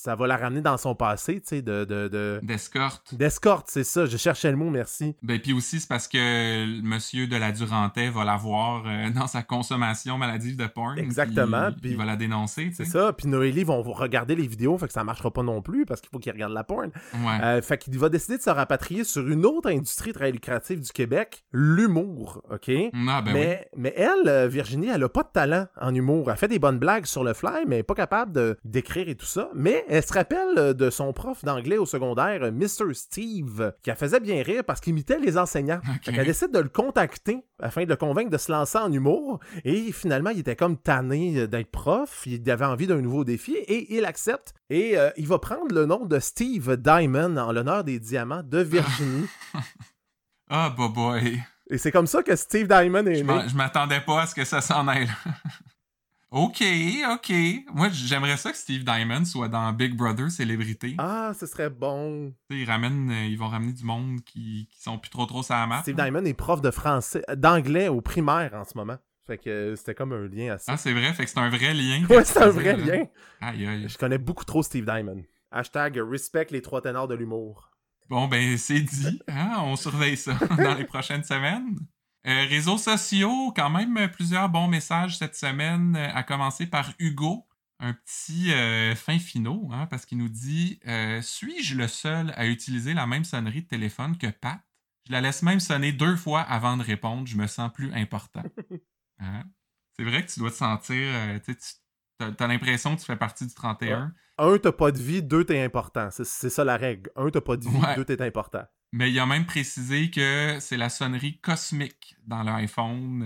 [0.00, 1.84] ça va la ramener dans son passé, tu sais, de...
[1.84, 2.40] de, de...
[2.42, 3.14] D'escorte.
[3.14, 4.06] D'escorte, c'est ça.
[4.06, 5.14] Je cherchais le mot, merci.
[5.22, 9.42] Ben, puis aussi, c'est parce que monsieur de la Durantais va l'avoir euh, dans sa
[9.42, 10.98] consommation maladive de porn.
[10.98, 13.12] Exactement, puis Il va la dénoncer, tu C'est ça.
[13.12, 16.08] Puis Noélie vont regarder les vidéos, fait que ça marchera pas non plus parce qu'il
[16.10, 16.90] faut qu'ils regardent la porn.
[17.14, 17.40] Ouais.
[17.42, 20.92] Euh, fait qu'il va décider de se rapatrier sur une autre industrie très lucrative du
[20.92, 22.70] Québec, l'humour, OK?
[22.70, 23.32] Ah, ben oui.
[23.34, 26.30] mais, mais elle, euh, Virginie, elle a pas de talent en humour.
[26.30, 29.14] Elle fait des bonnes blagues sur le fly, mais elle est pas capable d'écrire et
[29.14, 29.50] tout ça.
[29.54, 32.94] Mais elle se rappelle euh, de son prof d'anglais au secondaire, euh, Mr.
[32.94, 35.80] Steve, qui la faisait bien rire parce qu'il imitait les enseignants.
[36.04, 39.40] Qu'elle décide de le contacter afin de le convaincre de se lancer en humour.
[39.64, 42.22] Et finalement, il était comme tanné euh, d'être prof.
[42.26, 44.54] Il avait envie d'un nouveau défi et il accepte.
[44.70, 48.58] Et euh, il va prendre le nom de Steve Diamond en l'honneur des diamants de
[48.58, 49.26] Virginie.
[50.52, 51.40] Ah, bah boy.
[51.70, 53.42] et c'est comme ça que Steve Diamond est Je né.
[53.46, 55.08] je m'attendais pas à ce que ça s'en aille.
[56.30, 56.62] Ok,
[57.12, 57.32] ok.
[57.74, 60.94] Moi, j'aimerais ça que Steve Diamond soit dans Big Brother Célébrité.
[60.98, 62.34] Ah, ce serait bon.
[62.50, 65.54] Ils, ramènent, euh, ils vont ramener du monde qui, qui sont plus trop trop sur
[65.54, 65.82] la map.
[65.82, 65.96] Steve.
[65.96, 68.98] Diamond est prof de français, d'anglais au primaire en ce moment.
[69.26, 70.72] Fait que euh, c'était comme un lien à ça.
[70.72, 72.04] Ah, c'est vrai, fait que c'est un vrai lien.
[72.10, 72.84] ouais, c'est un vrai là.
[72.84, 73.04] lien.
[73.40, 73.88] Aïe, aïe.
[73.88, 75.22] Je connais beaucoup trop Steve Diamond.
[75.52, 77.70] Hashtag respect les trois ténors de l'humour.
[78.08, 79.20] Bon, ben, c'est dit.
[79.28, 79.52] Hein?
[79.62, 81.78] On surveille ça dans les prochaines semaines.
[82.26, 86.92] Euh, réseaux sociaux, quand même euh, plusieurs bons messages cette semaine, euh, à commencer par
[86.98, 87.46] Hugo.
[87.82, 92.46] Un petit euh, fin finaux, hein, parce qu'il nous dit euh, Suis-je le seul à
[92.46, 94.60] utiliser la même sonnerie de téléphone que Pat?
[95.06, 98.42] Je la laisse même sonner deux fois avant de répondre, je me sens plus important.
[99.22, 99.44] Hein?
[99.96, 101.40] C'est vrai que tu dois te sentir.
[101.44, 101.54] tu
[102.36, 104.12] t'as l'impression que tu fais partie du 31.
[104.38, 106.08] Un, t'as pas de vie, deux, t'es important.
[106.10, 107.10] C'est, c'est ça la règle.
[107.16, 107.96] Un, t'as pas de vie, Ouais.
[107.96, 108.62] deux, t'es important.
[108.92, 113.22] Mais il a même précisé que c'est la sonnerie cosmique dans l'iPhone.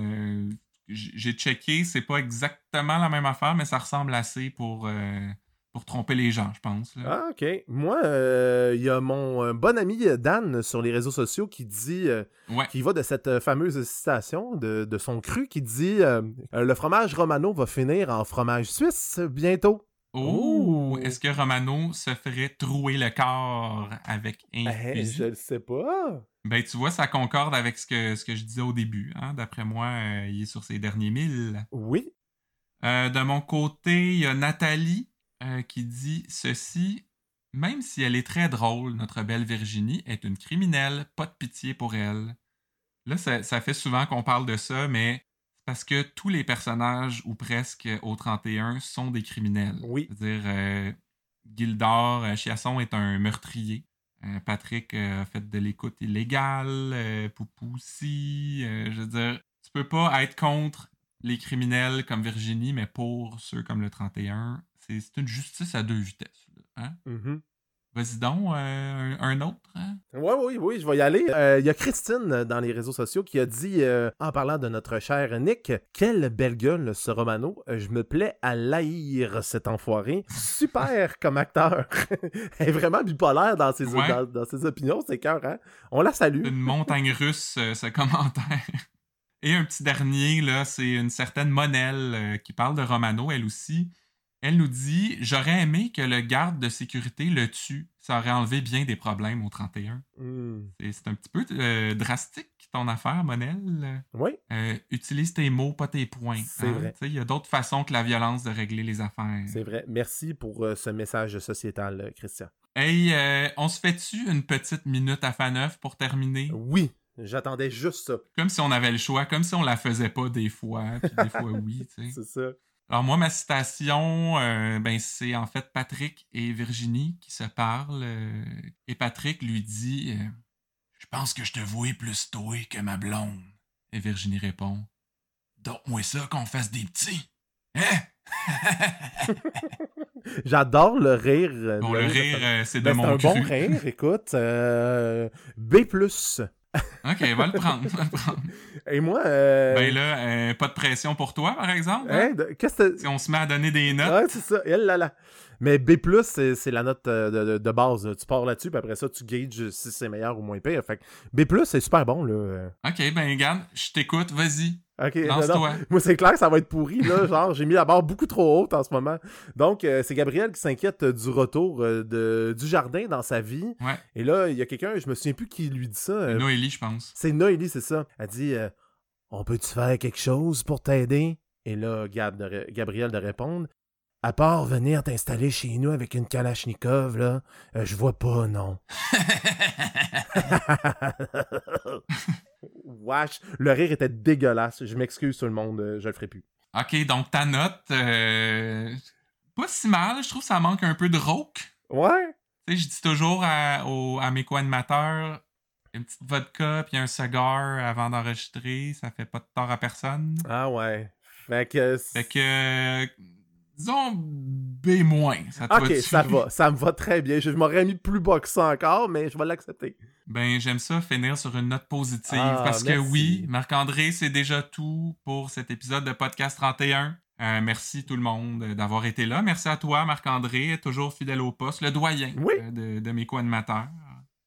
[0.51, 0.55] Euh,
[0.89, 5.27] J'ai checké, c'est pas exactement la même affaire, mais ça ressemble assez pour, euh,
[5.73, 6.95] pour tromper les gens, je pense.
[6.97, 7.03] là.
[7.07, 7.45] Ah, ok.
[7.69, 12.09] Moi, euh, il y a mon bon ami Dan sur les réseaux sociaux qui dit,
[12.51, 12.67] Ouais.
[12.71, 16.01] qui va de cette fameuse citation de, de son cru, qui dit
[16.53, 19.87] Le fromage romano va finir en fromage suisse bientôt.
[20.15, 20.99] Oh!
[21.03, 25.13] Est-ce que Romano se ferait trouer le corps avec un fusil?
[25.13, 26.25] je le sais pas.
[26.45, 29.13] Ben, tu vois, ça concorde avec ce que, ce que je disais au début.
[29.17, 29.35] Hein?
[29.35, 31.67] D'après moi, euh, il est sur ses derniers milles.
[31.73, 32.13] Oui.
[32.85, 35.09] Euh, de mon côté, il y a Nathalie
[35.43, 37.07] euh, qui dit ceci.
[37.53, 41.73] Même si elle est très drôle, notre belle Virginie est une criminelle, pas de pitié
[41.73, 42.37] pour elle.
[43.07, 45.25] Là, ça, ça fait souvent qu'on parle de ça, mais
[45.65, 49.79] parce que tous les personnages, ou presque, au 31 sont des criminels.
[49.83, 50.09] Oui.
[50.09, 50.93] C'est-à-dire, euh,
[51.57, 53.85] Gildor euh, Chiasson est un meurtrier.
[54.25, 57.31] Euh, Patrick euh, a fait de l'écoute illégale.
[57.35, 58.61] Poupou aussi.
[58.63, 60.91] je veux dire, tu peux pas être contre
[61.23, 65.99] les criminels comme Virginie, mais pour ceux comme le 31, c'est une justice à deux
[65.99, 66.47] vitesses.
[66.77, 66.97] là, hein?
[67.07, 67.43] Mhm.
[67.95, 69.57] Vas-y donc, euh, un, un autre.
[69.77, 69.97] hein?
[70.15, 71.25] Oui, oui, oui, je vais y aller.
[71.29, 74.33] Euh, Il y a Christine euh, dans les réseaux sociaux qui a dit, euh, en
[74.33, 77.63] parlant de notre cher Nick, quelle belle gueule ce Romano.
[77.69, 80.25] Je me plais à l'haïr, cet enfoiré.
[80.29, 81.87] Super comme acteur.
[82.59, 84.09] Elle est vraiment bipolaire dans ses, Ouais.
[84.09, 85.59] dans, dans ses opinions, c'est cœur, hein?
[85.93, 86.45] On la salue.
[86.47, 88.67] Une montagne russe, ce commentaire.
[89.43, 93.45] Et un petit dernier, là, c'est une certaine Monelle euh, qui parle de Romano, elle
[93.45, 93.91] aussi.
[94.45, 97.89] Elle nous dit J'aurais aimé que le garde de sécurité le tue.
[97.99, 100.03] Ça aurait enlevé bien des problèmes au 31.
[100.19, 100.69] Hmm.
[100.79, 104.05] C'est un petit peu euh, drastique, ton affaire, Monelle.
[104.13, 106.43] Oui, Euh, utilise tes mots, pas tes points.
[106.47, 106.73] C'est hein.
[106.73, 106.95] vrai.
[107.01, 109.45] Il y a d'autres façons que la violence de régler les affaires.
[109.47, 109.83] c'est vrai.
[109.89, 112.49] Merci pour euh, ce message sociétal, Christian.
[112.77, 113.15] Hey,
[113.57, 116.51] on se fait-tu une petite minute à Faneuf pour terminer?
[116.53, 118.19] Oui, j'attendais juste ça.
[118.37, 121.13] Comme si on avait le choix, comme si on la faisait pas des fois, puis
[121.17, 122.11] des fois oui, tu sais.
[122.15, 122.51] C'est ça.
[122.91, 128.03] Alors moi, ma citation, euh, ben c'est en fait Patrick et Virginie qui se parlent.
[128.05, 128.45] euh,
[128.89, 130.25] et Patrick lui dit euh,
[130.99, 133.41] Je pense que je te vois plus toi que ma blonde.
[133.93, 134.85] Et Virginie répond
[135.59, 137.31] Donne-moi ça qu'on fasse des petits.
[137.75, 137.83] Hein?
[140.45, 141.51] J'adore le rire.
[141.81, 143.29] bon, de- le de- rire, c'est de Ben, c'est mon un cru.
[143.29, 144.35] bon rire, écoute.
[145.57, 145.87] B+.
[147.05, 148.39] Ok, va le prendre, va le prendre.
[148.91, 149.23] Et moi...
[149.27, 152.11] euh, Ben là, euh, pas de pression pour toi, par exemple.
[152.11, 152.31] hein?
[152.31, 152.69] hein, de- que...
[152.99, 154.11] Si on se met à donner des notes.
[154.11, 154.61] Ouais, c'est ça.
[154.65, 155.13] Elle, là, là.
[155.61, 158.09] Mais B+, c'est c'est la note euh, de, de- de base.
[158.19, 160.83] Tu pars là-dessus, puis après ça, tu gages si c'est meilleur ou moins pire.
[160.85, 161.03] Fait que
[161.33, 162.71] B+, c'est super bon, là.
[162.87, 164.81] Ok, ben regarde, je t'écoute, vas-y.
[165.03, 165.17] OK.
[165.17, 165.69] non.
[165.91, 167.27] Moi, c'est clair que ça va être pourri, là.
[167.29, 169.19] Genre, j'ai mis la barre beaucoup trop haute en ce moment.
[169.57, 173.41] Donc, euh, c'est Gabriel qui s'inquiète euh, du retour euh, de, du jardin dans sa
[173.41, 173.75] vie.
[173.81, 173.99] Ouais.
[174.15, 176.35] Et là, il y a quelqu'un, je me souviens plus qui lui dit ça.
[176.35, 177.13] Noélie, je pense.
[177.17, 178.07] C'est Noélie, c'est ça.
[178.19, 178.55] Elle dit
[179.31, 183.67] On peut-tu faire quelque chose pour t'aider Et là, Gab de ré- Gabriel de répondre
[184.27, 187.43] À part venir t'installer chez nous avec une Kalachnikov, là,
[187.77, 188.79] euh, je vois pas, non.
[192.85, 194.83] Wesh, le rire était dégueulasse.
[194.85, 196.43] Je m'excuse tout le monde, euh, je le ferai plus.
[196.75, 198.95] ok, donc ta note, euh,
[199.55, 200.23] pas si mal.
[200.25, 201.61] Je trouve que ça manque un peu de rock.
[201.91, 202.35] Ouais
[202.67, 205.41] Tu sais, je dis toujours à, aux- à mes co-animateurs
[205.93, 210.35] une petite vodka puis un cigar avant d'enregistrer, ça fait pas de tort à personne.
[210.49, 211.13] Ah ouais.
[211.47, 211.99] Fait que.
[211.99, 213.07] Fait que, euh,
[213.77, 215.03] disons B-,
[215.51, 217.41] ça te Ok, ça va, ça me va très bien.
[217.41, 219.97] Je m'aurais mis plus bas que ça encore, mais je vais l'accepter.
[220.27, 222.39] Ben, j'aime ça finir sur une note positive.
[222.41, 227.17] Ah, parce que oui, Marc-André, c'est déjà tout pour cet épisode de Podcast 31.
[227.41, 229.43] Euh, merci tout le monde d'avoir été là.
[229.43, 232.55] Merci à toi, Marc-André, toujours fidèle au poste, le doyen Oui.
[232.61, 233.89] euh, de, de mes co-animateurs.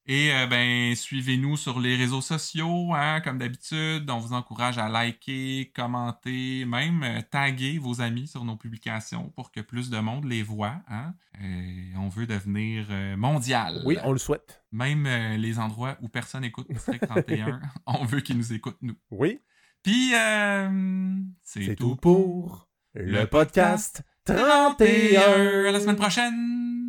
[0.09, 4.09] Et euh, ben, suivez-nous sur les réseaux sociaux, hein, comme d'habitude.
[4.09, 9.51] On vous encourage à liker, commenter, même euh, taguer vos amis sur nos publications pour
[9.51, 10.75] que plus de monde les voit.
[10.87, 11.13] Hein.
[11.41, 13.81] Euh, on veut devenir euh, mondial.
[13.83, 14.63] Oui, on le souhaite.
[14.71, 18.95] Même les endroits où personne écoute District 31, on veut qu'ils nous écoutent, nous.
[19.11, 19.41] Oui,
[19.83, 20.11] Puis,
[21.43, 24.75] c'est tout tout pour le podcast 31.
[24.77, 25.65] 31.
[25.65, 26.86] À la semaine prochaine!